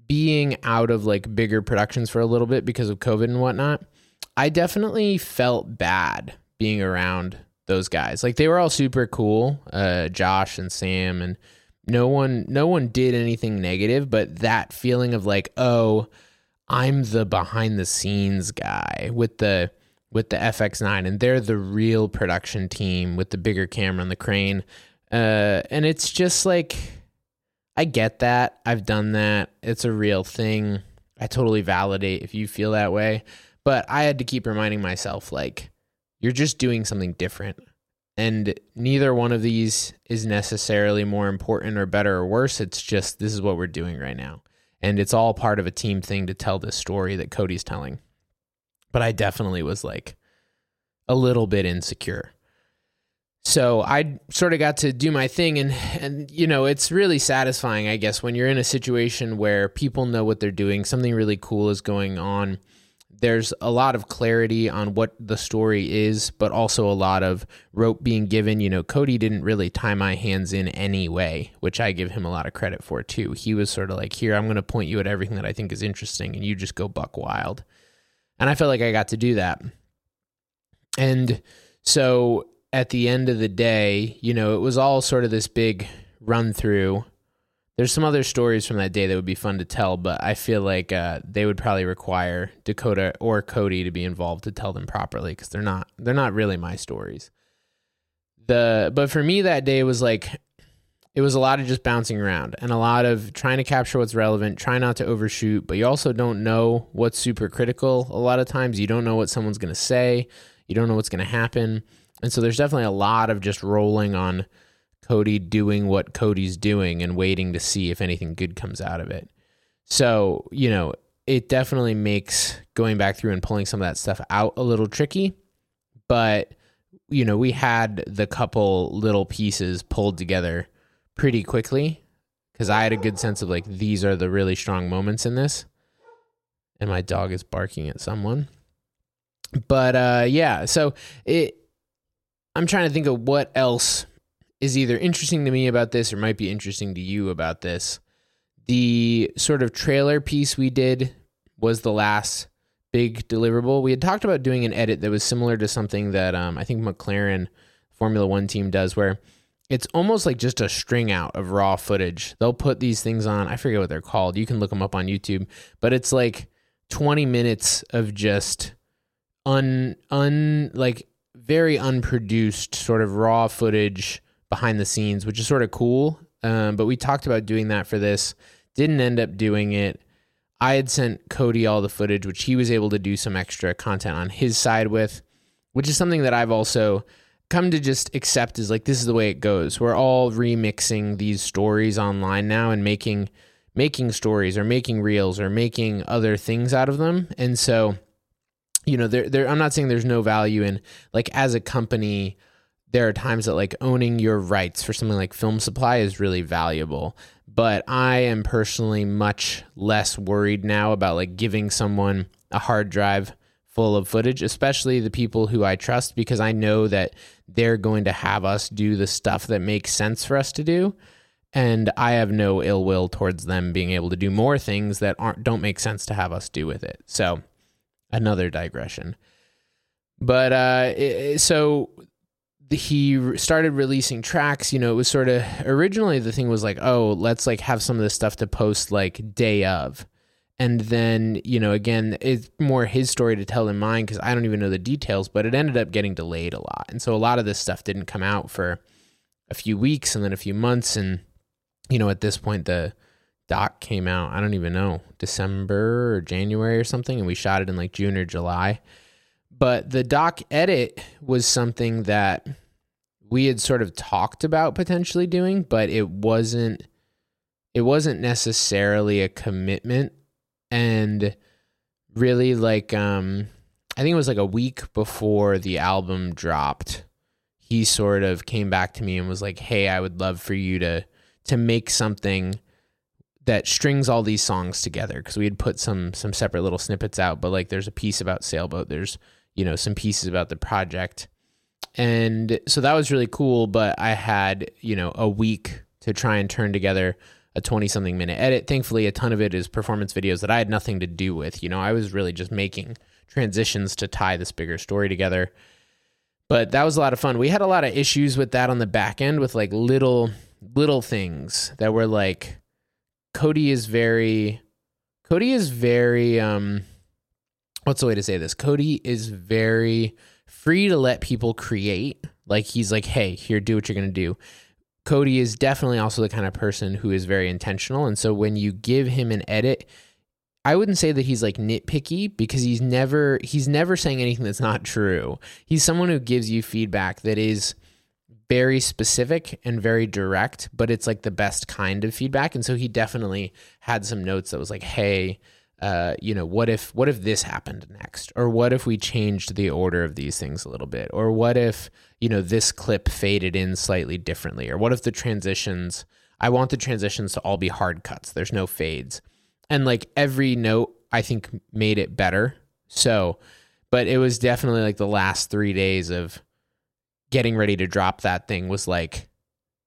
being 0.07 0.57
out 0.63 0.91
of 0.91 1.05
like 1.05 1.33
bigger 1.33 1.61
productions 1.61 2.09
for 2.09 2.19
a 2.19 2.25
little 2.25 2.47
bit 2.47 2.65
because 2.65 2.89
of 2.89 2.99
COVID 2.99 3.25
and 3.25 3.39
whatnot, 3.39 3.83
I 4.35 4.49
definitely 4.49 5.17
felt 5.17 5.77
bad 5.77 6.33
being 6.57 6.81
around 6.81 7.37
those 7.67 7.87
guys. 7.87 8.23
Like 8.23 8.35
they 8.35 8.47
were 8.47 8.59
all 8.59 8.69
super 8.69 9.07
cool, 9.07 9.61
uh, 9.71 10.09
Josh 10.09 10.57
and 10.57 10.71
Sam, 10.71 11.21
and 11.21 11.37
no 11.87 12.07
one 12.07 12.45
no 12.47 12.67
one 12.67 12.89
did 12.89 13.15
anything 13.15 13.61
negative, 13.61 14.09
but 14.09 14.39
that 14.39 14.73
feeling 14.73 15.13
of 15.13 15.25
like, 15.25 15.53
oh, 15.57 16.07
I'm 16.71 17.03
the 17.03 17.25
behind 17.25 17.77
the 17.77 17.85
scenes 17.85 18.51
guy 18.51 19.11
with 19.13 19.39
the 19.39 19.71
with 20.09 20.29
the 20.29 20.37
FX9 20.37 21.05
and 21.05 21.19
they're 21.19 21.41
the 21.41 21.57
real 21.57 22.07
production 22.07 22.69
team 22.69 23.17
with 23.17 23.29
the 23.29 23.37
bigger 23.37 23.67
camera 23.67 24.01
and 24.01 24.09
the 24.09 24.15
crane. 24.15 24.63
Uh, 25.11 25.61
and 25.69 25.85
it's 25.85 26.09
just 26.09 26.45
like 26.45 26.77
I 27.75 27.83
get 27.83 28.19
that. 28.19 28.61
I've 28.65 28.85
done 28.85 29.11
that. 29.13 29.51
It's 29.61 29.83
a 29.83 29.91
real 29.91 30.23
thing. 30.23 30.79
I 31.19 31.27
totally 31.27 31.61
validate 31.61 32.23
if 32.23 32.33
you 32.33 32.47
feel 32.47 32.71
that 32.71 32.93
way. 32.93 33.25
But 33.65 33.85
I 33.89 34.03
had 34.03 34.17
to 34.19 34.23
keep 34.23 34.47
reminding 34.47 34.81
myself 34.81 35.33
like 35.33 35.71
you're 36.21 36.31
just 36.31 36.57
doing 36.57 36.85
something 36.85 37.13
different. 37.13 37.57
And 38.15 38.57
neither 38.75 39.13
one 39.13 39.33
of 39.33 39.41
these 39.41 39.93
is 40.09 40.25
necessarily 40.25 41.03
more 41.03 41.27
important 41.27 41.77
or 41.77 41.85
better 41.85 42.15
or 42.15 42.27
worse. 42.27 42.61
It's 42.61 42.81
just 42.81 43.19
this 43.19 43.33
is 43.33 43.41
what 43.41 43.57
we're 43.57 43.67
doing 43.67 43.99
right 43.99 44.15
now. 44.15 44.43
And 44.81 44.99
it's 44.99 45.13
all 45.13 45.33
part 45.33 45.59
of 45.59 45.67
a 45.67 45.71
team 45.71 46.01
thing 46.01 46.27
to 46.27 46.33
tell 46.33 46.59
this 46.59 46.75
story 46.75 47.15
that 47.17 47.31
Cody's 47.31 47.63
telling. 47.63 47.99
But 48.91 49.01
I 49.01 49.11
definitely 49.11 49.63
was 49.63 49.83
like 49.83 50.15
a 51.07 51.15
little 51.15 51.47
bit 51.47 51.65
insecure. 51.65 52.31
So 53.43 53.81
I 53.81 54.19
sort 54.29 54.53
of 54.53 54.59
got 54.59 54.77
to 54.77 54.93
do 54.93 55.11
my 55.11 55.27
thing 55.27 55.57
and 55.57 55.71
and 55.99 56.29
you 56.29 56.45
know, 56.45 56.65
it's 56.65 56.91
really 56.91 57.19
satisfying 57.19 57.87
I 57.87 57.97
guess 57.97 58.21
when 58.21 58.35
you're 58.35 58.47
in 58.47 58.57
a 58.57 58.63
situation 58.63 59.37
where 59.37 59.67
people 59.67 60.05
know 60.05 60.23
what 60.23 60.39
they're 60.39 60.51
doing, 60.51 60.85
something 60.85 61.13
really 61.13 61.37
cool 61.37 61.69
is 61.69 61.81
going 61.81 62.19
on 62.19 62.59
there's 63.21 63.53
a 63.61 63.71
lot 63.71 63.95
of 63.95 64.07
clarity 64.07 64.69
on 64.69 64.95
what 64.95 65.15
the 65.19 65.37
story 65.37 65.91
is, 65.91 66.31
but 66.31 66.51
also 66.51 66.89
a 66.89 66.93
lot 66.93 67.23
of 67.23 67.45
rope 67.71 68.03
being 68.03 68.25
given. 68.25 68.59
You 68.59 68.69
know, 68.69 68.83
Cody 68.83 69.17
didn't 69.17 69.43
really 69.43 69.69
tie 69.69 69.93
my 69.93 70.15
hands 70.15 70.53
in 70.53 70.67
any 70.69 71.07
way, 71.07 71.53
which 71.59 71.79
I 71.79 71.91
give 71.91 72.11
him 72.11 72.25
a 72.25 72.31
lot 72.31 72.47
of 72.47 72.53
credit 72.53 72.83
for 72.83 73.03
too. 73.03 73.31
He 73.33 73.53
was 73.53 73.69
sort 73.69 73.91
of 73.91 73.97
like, 73.97 74.13
here, 74.13 74.35
I'm 74.35 74.45
going 74.45 74.55
to 74.55 74.63
point 74.63 74.89
you 74.89 74.99
at 74.99 75.07
everything 75.07 75.35
that 75.35 75.45
I 75.45 75.53
think 75.53 75.71
is 75.71 75.83
interesting, 75.83 76.35
and 76.35 76.43
you 76.43 76.55
just 76.55 76.75
go 76.75 76.87
buck 76.87 77.15
wild. 77.15 77.63
And 78.39 78.49
I 78.49 78.55
felt 78.55 78.69
like 78.69 78.81
I 78.81 78.91
got 78.91 79.09
to 79.09 79.17
do 79.17 79.35
that. 79.35 79.61
And 80.97 81.41
so 81.83 82.49
at 82.73 82.89
the 82.89 83.07
end 83.07 83.29
of 83.29 83.37
the 83.37 83.47
day, 83.47 84.17
you 84.21 84.33
know, 84.33 84.55
it 84.55 84.59
was 84.59 84.77
all 84.77 85.01
sort 85.01 85.23
of 85.23 85.31
this 85.31 85.47
big 85.47 85.87
run 86.19 86.53
through 86.53 87.05
there's 87.77 87.91
some 87.91 88.03
other 88.03 88.23
stories 88.23 88.65
from 88.65 88.77
that 88.77 88.91
day 88.91 89.07
that 89.07 89.15
would 89.15 89.25
be 89.25 89.35
fun 89.35 89.57
to 89.57 89.65
tell, 89.65 89.97
but 89.97 90.23
I 90.23 90.33
feel 90.33 90.61
like 90.61 90.91
uh, 90.91 91.19
they 91.23 91.45
would 91.45 91.57
probably 91.57 91.85
require 91.85 92.51
Dakota 92.63 93.13
or 93.19 93.41
Cody 93.41 93.83
to 93.83 93.91
be 93.91 94.03
involved 94.03 94.43
to 94.43 94.51
tell 94.51 94.73
them 94.73 94.85
properly 94.85 95.31
because 95.31 95.49
they're 95.49 95.61
not 95.61 95.89
they're 95.97 96.13
not 96.13 96.33
really 96.33 96.57
my 96.57 96.75
stories. 96.75 97.31
The 98.47 98.91
but 98.93 99.09
for 99.09 99.23
me 99.23 99.41
that 99.43 99.65
day 99.65 99.83
was 99.83 100.01
like 100.01 100.29
it 101.13 101.21
was 101.21 101.35
a 101.35 101.39
lot 101.39 101.59
of 101.59 101.67
just 101.67 101.83
bouncing 101.83 102.19
around 102.19 102.55
and 102.59 102.71
a 102.71 102.77
lot 102.77 103.05
of 103.05 103.33
trying 103.33 103.57
to 103.57 103.63
capture 103.63 103.99
what's 103.99 104.15
relevant, 104.15 104.57
try 104.57 104.77
not 104.77 104.95
to 104.97 105.05
overshoot, 105.05 105.67
but 105.67 105.77
you 105.77 105.85
also 105.85 106.13
don't 106.13 106.43
know 106.43 106.87
what's 106.93 107.19
super 107.19 107.49
critical. 107.49 108.07
A 108.11 108.17
lot 108.17 108.39
of 108.39 108.47
times 108.47 108.79
you 108.79 108.87
don't 108.87 109.03
know 109.03 109.17
what 109.17 109.29
someone's 109.29 109.57
going 109.57 109.73
to 109.73 109.79
say, 109.79 110.27
you 110.67 110.75
don't 110.75 110.87
know 110.87 110.95
what's 110.95 111.09
going 111.09 111.19
to 111.19 111.25
happen. 111.25 111.83
And 112.21 112.31
so 112.31 112.39
there's 112.39 112.57
definitely 112.57 112.85
a 112.85 112.91
lot 112.91 113.29
of 113.29 113.41
just 113.41 113.61
rolling 113.61 114.15
on 114.15 114.45
Cody 115.07 115.39
doing 115.39 115.87
what 115.87 116.13
Cody's 116.13 116.57
doing 116.57 117.01
and 117.01 117.15
waiting 117.15 117.53
to 117.53 117.59
see 117.59 117.91
if 117.91 118.01
anything 118.01 118.35
good 118.35 118.55
comes 118.55 118.81
out 118.81 119.01
of 119.01 119.09
it. 119.09 119.29
So, 119.85 120.47
you 120.51 120.69
know, 120.69 120.93
it 121.27 121.49
definitely 121.49 121.93
makes 121.93 122.59
going 122.73 122.97
back 122.97 123.17
through 123.17 123.33
and 123.33 123.43
pulling 123.43 123.65
some 123.65 123.81
of 123.81 123.87
that 123.87 123.97
stuff 123.97 124.21
out 124.29 124.53
a 124.57 124.63
little 124.63 124.87
tricky. 124.87 125.33
But, 126.07 126.53
you 127.09 127.25
know, 127.25 127.37
we 127.37 127.51
had 127.51 128.03
the 128.07 128.27
couple 128.27 128.97
little 128.97 129.25
pieces 129.25 129.83
pulled 129.83 130.17
together 130.17 130.67
pretty 131.15 131.43
quickly 131.43 132.03
because 132.53 132.69
I 132.69 132.83
had 132.83 132.93
a 132.93 132.97
good 132.97 133.19
sense 133.19 133.41
of 133.41 133.49
like, 133.49 133.65
these 133.65 134.05
are 134.05 134.15
the 134.15 134.29
really 134.29 134.55
strong 134.55 134.89
moments 134.89 135.25
in 135.25 135.35
this. 135.35 135.65
And 136.79 136.89
my 136.89 137.01
dog 137.01 137.31
is 137.31 137.43
barking 137.43 137.89
at 137.89 138.01
someone. 138.01 138.47
But 139.67 139.95
uh, 139.95 140.25
yeah, 140.27 140.65
so 140.65 140.93
it, 141.25 141.57
I'm 142.55 142.65
trying 142.65 142.87
to 142.87 142.93
think 142.93 143.07
of 143.07 143.19
what 143.19 143.51
else 143.55 144.05
is 144.61 144.77
either 144.77 144.97
interesting 144.97 145.43
to 145.45 145.51
me 145.51 145.67
about 145.67 145.91
this 145.91 146.13
or 146.13 146.17
might 146.17 146.37
be 146.37 146.49
interesting 146.49 146.93
to 146.95 147.01
you 147.01 147.29
about 147.29 147.61
this. 147.61 147.99
The 148.67 149.31
sort 149.35 149.63
of 149.63 149.73
trailer 149.73 150.21
piece 150.21 150.57
we 150.57 150.69
did 150.69 151.15
was 151.59 151.81
the 151.81 151.91
last 151.91 152.47
big 152.91 153.27
deliverable. 153.27 153.81
We 153.81 153.91
had 153.91 154.01
talked 154.01 154.23
about 154.23 154.43
doing 154.43 154.63
an 154.63 154.73
edit 154.73 155.01
that 155.01 155.09
was 155.09 155.23
similar 155.23 155.57
to 155.57 155.67
something 155.67 156.11
that 156.11 156.35
um, 156.35 156.57
I 156.57 156.63
think 156.63 156.83
McLaren 156.83 157.47
Formula 157.89 158.25
One 158.25 158.47
team 158.47 158.69
does, 158.69 158.95
where 158.95 159.19
it's 159.69 159.87
almost 159.93 160.25
like 160.25 160.37
just 160.37 160.61
a 160.61 160.69
string 160.69 161.11
out 161.11 161.35
of 161.35 161.51
raw 161.51 161.75
footage. 161.75 162.35
They'll 162.39 162.53
put 162.53 162.79
these 162.79 163.01
things 163.01 163.25
on. 163.25 163.47
I 163.47 163.55
forget 163.55 163.79
what 163.79 163.89
they're 163.89 164.01
called. 164.01 164.37
You 164.37 164.45
can 164.45 164.59
look 164.59 164.69
them 164.69 164.81
up 164.81 164.95
on 164.95 165.07
YouTube, 165.07 165.47
but 165.79 165.93
it's 165.93 166.11
like 166.11 166.47
20 166.89 167.25
minutes 167.25 167.83
of 167.91 168.13
just 168.13 168.75
un 169.45 169.95
un 170.11 170.69
like 170.75 171.07
very 171.35 171.77
unproduced 171.77 172.75
sort 172.75 173.01
of 173.01 173.15
raw 173.15 173.47
footage 173.47 174.21
behind 174.51 174.79
the 174.79 174.85
scenes, 174.85 175.25
which 175.25 175.39
is 175.39 175.47
sort 175.47 175.63
of 175.63 175.71
cool. 175.71 176.19
Um, 176.43 176.75
but 176.75 176.85
we 176.85 176.95
talked 176.95 177.25
about 177.25 177.47
doing 177.47 177.69
that 177.69 177.87
for 177.87 177.97
this. 177.97 178.35
Didn't 178.75 179.01
end 179.01 179.19
up 179.19 179.37
doing 179.37 179.73
it. 179.73 179.99
I 180.59 180.75
had 180.75 180.91
sent 180.91 181.27
Cody 181.29 181.65
all 181.65 181.81
the 181.81 181.89
footage, 181.89 182.27
which 182.27 182.43
he 182.43 182.55
was 182.55 182.69
able 182.69 182.89
to 182.89 182.99
do 182.99 183.17
some 183.17 183.35
extra 183.35 183.73
content 183.73 184.15
on 184.15 184.29
his 184.29 184.59
side 184.59 184.87
with, 184.87 185.23
which 185.73 185.89
is 185.89 185.97
something 185.97 186.21
that 186.21 186.35
I've 186.35 186.51
also 186.51 187.03
come 187.49 187.71
to 187.71 187.79
just 187.79 188.13
accept 188.15 188.59
as 188.59 188.69
like 188.69 188.85
this 188.85 188.99
is 188.99 189.07
the 189.07 189.13
way 189.13 189.29
it 189.29 189.39
goes. 189.39 189.79
We're 189.79 189.95
all 189.95 190.31
remixing 190.31 191.17
these 191.17 191.41
stories 191.41 191.97
online 191.97 192.47
now 192.47 192.69
and 192.69 192.83
making 192.83 193.29
making 193.73 194.11
stories 194.11 194.57
or 194.57 194.63
making 194.63 195.01
reels 195.01 195.39
or 195.39 195.49
making 195.49 196.03
other 196.07 196.37
things 196.37 196.73
out 196.73 196.89
of 196.89 196.97
them. 196.97 197.27
And 197.37 197.57
so, 197.57 197.95
you 198.85 198.97
know, 198.97 199.07
there 199.07 199.29
there 199.29 199.47
I'm 199.47 199.57
not 199.57 199.73
saying 199.73 199.87
there's 199.87 200.05
no 200.05 200.21
value 200.21 200.61
in 200.61 200.79
like 201.13 201.29
as 201.33 201.55
a 201.55 201.59
company 201.59 202.37
there 202.91 203.07
are 203.07 203.13
times 203.13 203.45
that 203.45 203.55
like 203.55 203.75
owning 203.81 204.19
your 204.19 204.39
rights 204.39 204.83
for 204.83 204.93
something 204.93 205.17
like 205.17 205.33
film 205.33 205.59
supply 205.59 205.97
is 205.97 206.19
really 206.19 206.41
valuable 206.41 207.17
but 207.47 207.83
i 207.87 208.17
am 208.17 208.43
personally 208.43 209.05
much 209.05 209.63
less 209.75 210.17
worried 210.17 210.63
now 210.63 210.91
about 210.91 211.15
like 211.15 211.35
giving 211.35 211.69
someone 211.69 212.27
a 212.51 212.59
hard 212.59 212.89
drive 212.89 213.33
full 213.67 213.95
of 213.95 214.07
footage 214.07 214.41
especially 214.41 214.99
the 214.99 215.09
people 215.09 215.47
who 215.47 215.63
i 215.63 215.75
trust 215.75 216.15
because 216.15 216.39
i 216.39 216.51
know 216.51 216.87
that 216.87 217.15
they're 217.47 217.77
going 217.77 218.03
to 218.03 218.11
have 218.11 218.43
us 218.43 218.69
do 218.69 218.95
the 218.95 219.07
stuff 219.07 219.47
that 219.47 219.59
makes 219.59 219.93
sense 219.93 220.25
for 220.25 220.35
us 220.35 220.51
to 220.51 220.63
do 220.63 220.93
and 221.53 221.89
i 221.95 222.11
have 222.11 222.31
no 222.31 222.61
ill 222.61 222.83
will 222.83 223.07
towards 223.07 223.45
them 223.45 223.71
being 223.71 223.91
able 223.91 224.09
to 224.09 224.15
do 224.17 224.29
more 224.29 224.57
things 224.57 224.99
that 224.99 225.15
aren't 225.17 225.43
don't 225.43 225.61
make 225.61 225.79
sense 225.79 226.05
to 226.05 226.13
have 226.13 226.31
us 226.31 226.49
do 226.49 226.67
with 226.67 226.83
it. 226.83 227.01
So 227.05 227.41
another 228.11 228.49
digression. 228.49 229.15
But 230.19 230.53
uh, 230.53 231.37
so 231.37 231.89
he 232.73 233.37
started 233.37 233.71
releasing 233.71 234.21
tracks 234.21 234.71
you 234.71 234.79
know 234.79 234.91
it 234.91 234.95
was 234.95 235.07
sort 235.07 235.27
of 235.29 235.43
originally 235.65 236.19
the 236.19 236.31
thing 236.31 236.49
was 236.49 236.63
like 236.63 236.77
oh 236.81 237.13
let's 237.13 237.45
like 237.45 237.59
have 237.59 237.83
some 237.83 237.97
of 237.97 238.01
this 238.01 238.13
stuff 238.13 238.35
to 238.37 238.47
post 238.47 238.91
like 238.91 239.35
day 239.35 239.65
of. 239.65 240.05
And 240.59 240.81
then 240.81 241.41
you 241.43 241.59
know 241.59 241.71
again 241.71 242.17
it's 242.21 242.49
more 242.59 242.85
his 242.85 243.09
story 243.09 243.35
to 243.35 243.45
tell 243.45 243.65
than 243.65 243.79
mine 243.79 244.05
because 244.05 244.19
i 244.21 244.33
don't 244.33 244.45
even 244.45 244.59
know 244.59 244.69
the 244.69 244.77
details 244.77 245.27
but 245.27 245.45
it 245.45 245.55
ended 245.55 245.75
up 245.75 245.91
getting 245.91 246.13
delayed 246.13 246.53
a 246.53 246.59
lot. 246.59 246.85
And 246.89 247.01
so 247.01 247.15
a 247.15 247.17
lot 247.17 247.39
of 247.39 247.45
this 247.45 247.59
stuff 247.59 247.83
didn't 247.83 248.05
come 248.05 248.23
out 248.23 248.51
for 248.51 248.79
a 249.49 249.53
few 249.53 249.77
weeks 249.77 250.15
and 250.15 250.23
then 250.23 250.33
a 250.33 250.37
few 250.37 250.53
months. 250.53 250.95
And 250.95 251.21
you 251.89 251.99
know 251.99 252.09
at 252.09 252.21
this 252.21 252.37
point 252.37 252.65
the 252.65 252.93
doc 253.49 253.81
came 253.81 254.07
out 254.07 254.31
i 254.31 254.39
don't 254.39 254.53
even 254.53 254.71
know 254.71 255.01
december 255.17 256.15
or 256.15 256.21
january 256.21 256.77
or 256.77 256.85
something 256.85 257.17
and 257.17 257.27
we 257.27 257.35
shot 257.35 257.61
it 257.61 257.69
in 257.69 257.75
like 257.75 257.91
june 257.91 258.15
or 258.17 258.23
july. 258.23 258.79
But 259.61 259.91
the 259.91 260.03
doc 260.03 260.41
edit 260.49 261.03
was 261.21 261.45
something 261.45 262.03
that 262.03 262.47
we 263.31 263.45
had 263.45 263.61
sort 263.61 263.81
of 263.81 263.95
talked 263.95 264.43
about 264.43 264.75
potentially 264.75 265.25
doing, 265.25 265.63
but 265.63 265.89
it 265.89 266.07
wasn't 266.07 266.83
it 267.73 267.81
wasn't 267.81 268.19
necessarily 268.19 269.21
a 269.21 269.29
commitment. 269.29 270.11
And 270.69 271.35
really 272.13 272.53
like 272.55 272.93
um 272.93 273.47
I 273.97 274.01
think 274.01 274.13
it 274.13 274.17
was 274.17 274.27
like 274.27 274.37
a 274.37 274.45
week 274.45 274.93
before 274.93 275.57
the 275.57 275.77
album 275.77 276.35
dropped 276.35 277.05
he 277.57 277.85
sort 277.85 278.23
of 278.23 278.45
came 278.45 278.69
back 278.69 278.93
to 278.95 279.03
me 279.03 279.17
and 279.17 279.29
was 279.29 279.41
like 279.41 279.59
hey 279.59 279.87
I 279.87 280.01
would 280.01 280.19
love 280.19 280.41
for 280.41 280.53
you 280.53 280.77
to 280.79 281.05
to 281.45 281.57
make 281.57 281.89
something 281.89 282.59
that 283.45 283.67
strings 283.67 284.07
all 284.07 284.21
these 284.21 284.43
songs 284.43 284.83
together. 284.83 285.15
Because 285.15 285.35
we 285.35 285.45
had 285.45 285.57
put 285.57 285.79
some 285.79 286.13
some 286.13 286.33
separate 286.33 286.61
little 286.63 286.77
snippets 286.77 287.17
out 287.17 287.39
but 287.39 287.49
like 287.49 287.69
there's 287.69 287.87
a 287.87 287.91
piece 287.91 288.19
about 288.19 288.43
sailboat 288.43 288.89
there's 288.89 289.17
you 289.55 289.63
know 289.63 289.77
some 289.77 289.95
pieces 289.95 290.27
about 290.27 290.49
the 290.49 290.57
project 290.57 291.29
and 291.95 292.59
so 292.67 292.81
that 292.81 292.93
was 292.93 293.11
really 293.11 293.27
cool 293.27 293.67
but 293.67 293.93
i 293.99 294.11
had 294.11 294.71
you 294.79 294.95
know 294.95 295.11
a 295.15 295.27
week 295.27 295.81
to 295.99 296.13
try 296.13 296.37
and 296.37 296.49
turn 296.49 296.73
together 296.73 297.17
a 297.53 297.61
20 297.61 297.87
something 297.87 298.17
minute 298.17 298.39
edit. 298.39 298.65
Thankfully 298.67 299.07
a 299.07 299.11
ton 299.11 299.33
of 299.33 299.41
it 299.41 299.53
is 299.53 299.67
performance 299.67 300.13
videos 300.13 300.41
that 300.41 300.51
i 300.51 300.57
had 300.57 300.69
nothing 300.69 300.99
to 300.99 301.07
do 301.07 301.35
with. 301.35 301.61
You 301.61 301.69
know 301.69 301.79
i 301.79 301.91
was 301.91 302.13
really 302.13 302.33
just 302.33 302.51
making 302.51 302.97
transitions 303.27 303.95
to 303.95 304.07
tie 304.07 304.37
this 304.37 304.51
bigger 304.51 304.77
story 304.77 305.09
together. 305.09 305.51
But 306.49 306.71
that 306.71 306.83
was 306.83 306.97
a 306.97 306.99
lot 306.99 307.13
of 307.13 307.19
fun. 307.19 307.37
We 307.37 307.47
had 307.47 307.61
a 307.61 307.67
lot 307.67 307.85
of 307.85 307.95
issues 307.95 308.37
with 308.37 308.51
that 308.51 308.69
on 308.69 308.79
the 308.79 308.85
back 308.85 309.21
end 309.21 309.39
with 309.39 309.55
like 309.55 309.71
little 309.71 310.29
little 310.75 311.01
things 311.01 311.73
that 311.77 311.93
were 311.93 312.07
like 312.07 312.57
Cody 313.33 313.71
is 313.71 313.85
very 313.85 314.61
Cody 315.23 315.53
is 315.53 315.69
very 315.69 316.39
um 316.39 316.83
what's 317.83 318.01
the 318.01 318.07
way 318.07 318.15
to 318.15 318.23
say 318.23 318.37
this? 318.37 318.53
Cody 318.53 318.99
is 319.03 319.29
very 319.29 320.15
free 320.51 320.89
to 320.89 320.97
let 320.97 321.21
people 321.21 321.53
create. 321.53 322.25
Like 322.45 322.65
he's 322.65 322.91
like, 322.91 323.05
"Hey, 323.05 323.35
here 323.35 323.59
do 323.59 323.75
what 323.75 323.87
you're 323.87 323.95
going 323.95 324.07
to 324.07 324.11
do." 324.11 324.37
Cody 325.05 325.39
is 325.39 325.55
definitely 325.55 325.97
also 325.97 326.21
the 326.21 326.29
kind 326.29 326.45
of 326.45 326.53
person 326.53 326.95
who 326.95 327.09
is 327.09 327.25
very 327.25 327.49
intentional 327.49 328.05
and 328.05 328.19
so 328.19 328.35
when 328.35 328.55
you 328.55 328.71
give 328.71 329.07
him 329.07 329.31
an 329.31 329.41
edit, 329.49 329.89
I 330.63 330.75
wouldn't 330.75 330.99
say 330.99 331.11
that 331.11 331.23
he's 331.23 331.41
like 331.41 331.57
nitpicky 331.57 332.35
because 332.35 332.61
he's 332.61 332.81
never 332.81 333.39
he's 333.43 333.67
never 333.67 333.95
saying 333.95 334.21
anything 334.21 334.45
that's 334.45 334.59
not 334.59 334.83
true. 334.83 335.39
He's 335.65 335.83
someone 335.83 336.09
who 336.09 336.19
gives 336.19 336.51
you 336.51 336.61
feedback 336.61 337.21
that 337.21 337.37
is 337.39 337.73
very 338.47 338.81
specific 338.81 339.61
and 339.63 339.81
very 339.81 340.05
direct, 340.05 340.69
but 340.73 340.91
it's 340.91 341.07
like 341.07 341.21
the 341.21 341.31
best 341.31 341.67
kind 341.67 342.03
of 342.03 342.13
feedback. 342.13 342.53
And 342.53 342.65
so 342.65 342.75
he 342.75 342.89
definitely 342.89 343.53
had 343.79 344.05
some 344.05 344.25
notes 344.25 344.51
that 344.51 344.59
was 344.59 344.69
like, 344.69 344.83
hey, 344.83 345.39
uh, 345.81 346.15
you 346.21 346.35
know, 346.35 346.45
what 346.45 346.69
if 346.69 346.93
what 346.93 347.09
if 347.09 347.21
this 347.21 347.43
happened 347.43 347.87
next? 347.89 348.31
Or 348.35 348.49
what 348.49 348.71
if 348.71 348.85
we 348.85 348.97
changed 348.97 349.55
the 349.55 349.69
order 349.69 350.03
of 350.03 350.15
these 350.15 350.39
things 350.39 350.63
a 350.63 350.69
little 350.69 350.87
bit? 350.87 351.09
Or 351.11 351.31
what 351.31 351.57
if, 351.57 351.89
you 352.19 352.29
know, 352.29 352.41
this 352.41 352.71
clip 352.71 353.09
faded 353.09 353.55
in 353.55 353.75
slightly 353.75 354.17
differently? 354.17 354.69
Or 354.69 354.77
what 354.77 354.93
if 354.93 355.01
the 355.01 355.11
transitions 355.11 356.05
I 356.39 356.49
want 356.49 356.71
the 356.71 356.77
transitions 356.77 357.33
to 357.33 357.39
all 357.41 357.57
be 357.57 357.67
hard 357.67 358.03
cuts. 358.03 358.31
There's 358.31 358.53
no 358.53 358.65
fades. 358.65 359.21
And 359.69 359.85
like 359.85 360.09
every 360.15 360.55
note 360.55 360.93
I 361.11 361.21
think 361.21 361.49
made 361.71 361.97
it 361.97 362.15
better. 362.15 362.55
So, 362.87 363.39
but 363.91 364.07
it 364.07 364.17
was 364.17 364.39
definitely 364.39 364.81
like 364.81 364.97
the 364.97 365.07
last 365.07 365.49
3 365.51 365.73
days 365.73 366.09
of 366.09 366.41
getting 367.31 367.55
ready 367.55 367.75
to 367.77 367.87
drop 367.87 368.21
that 368.21 368.47
thing 368.47 368.67
was 368.67 368.87
like, 368.87 369.29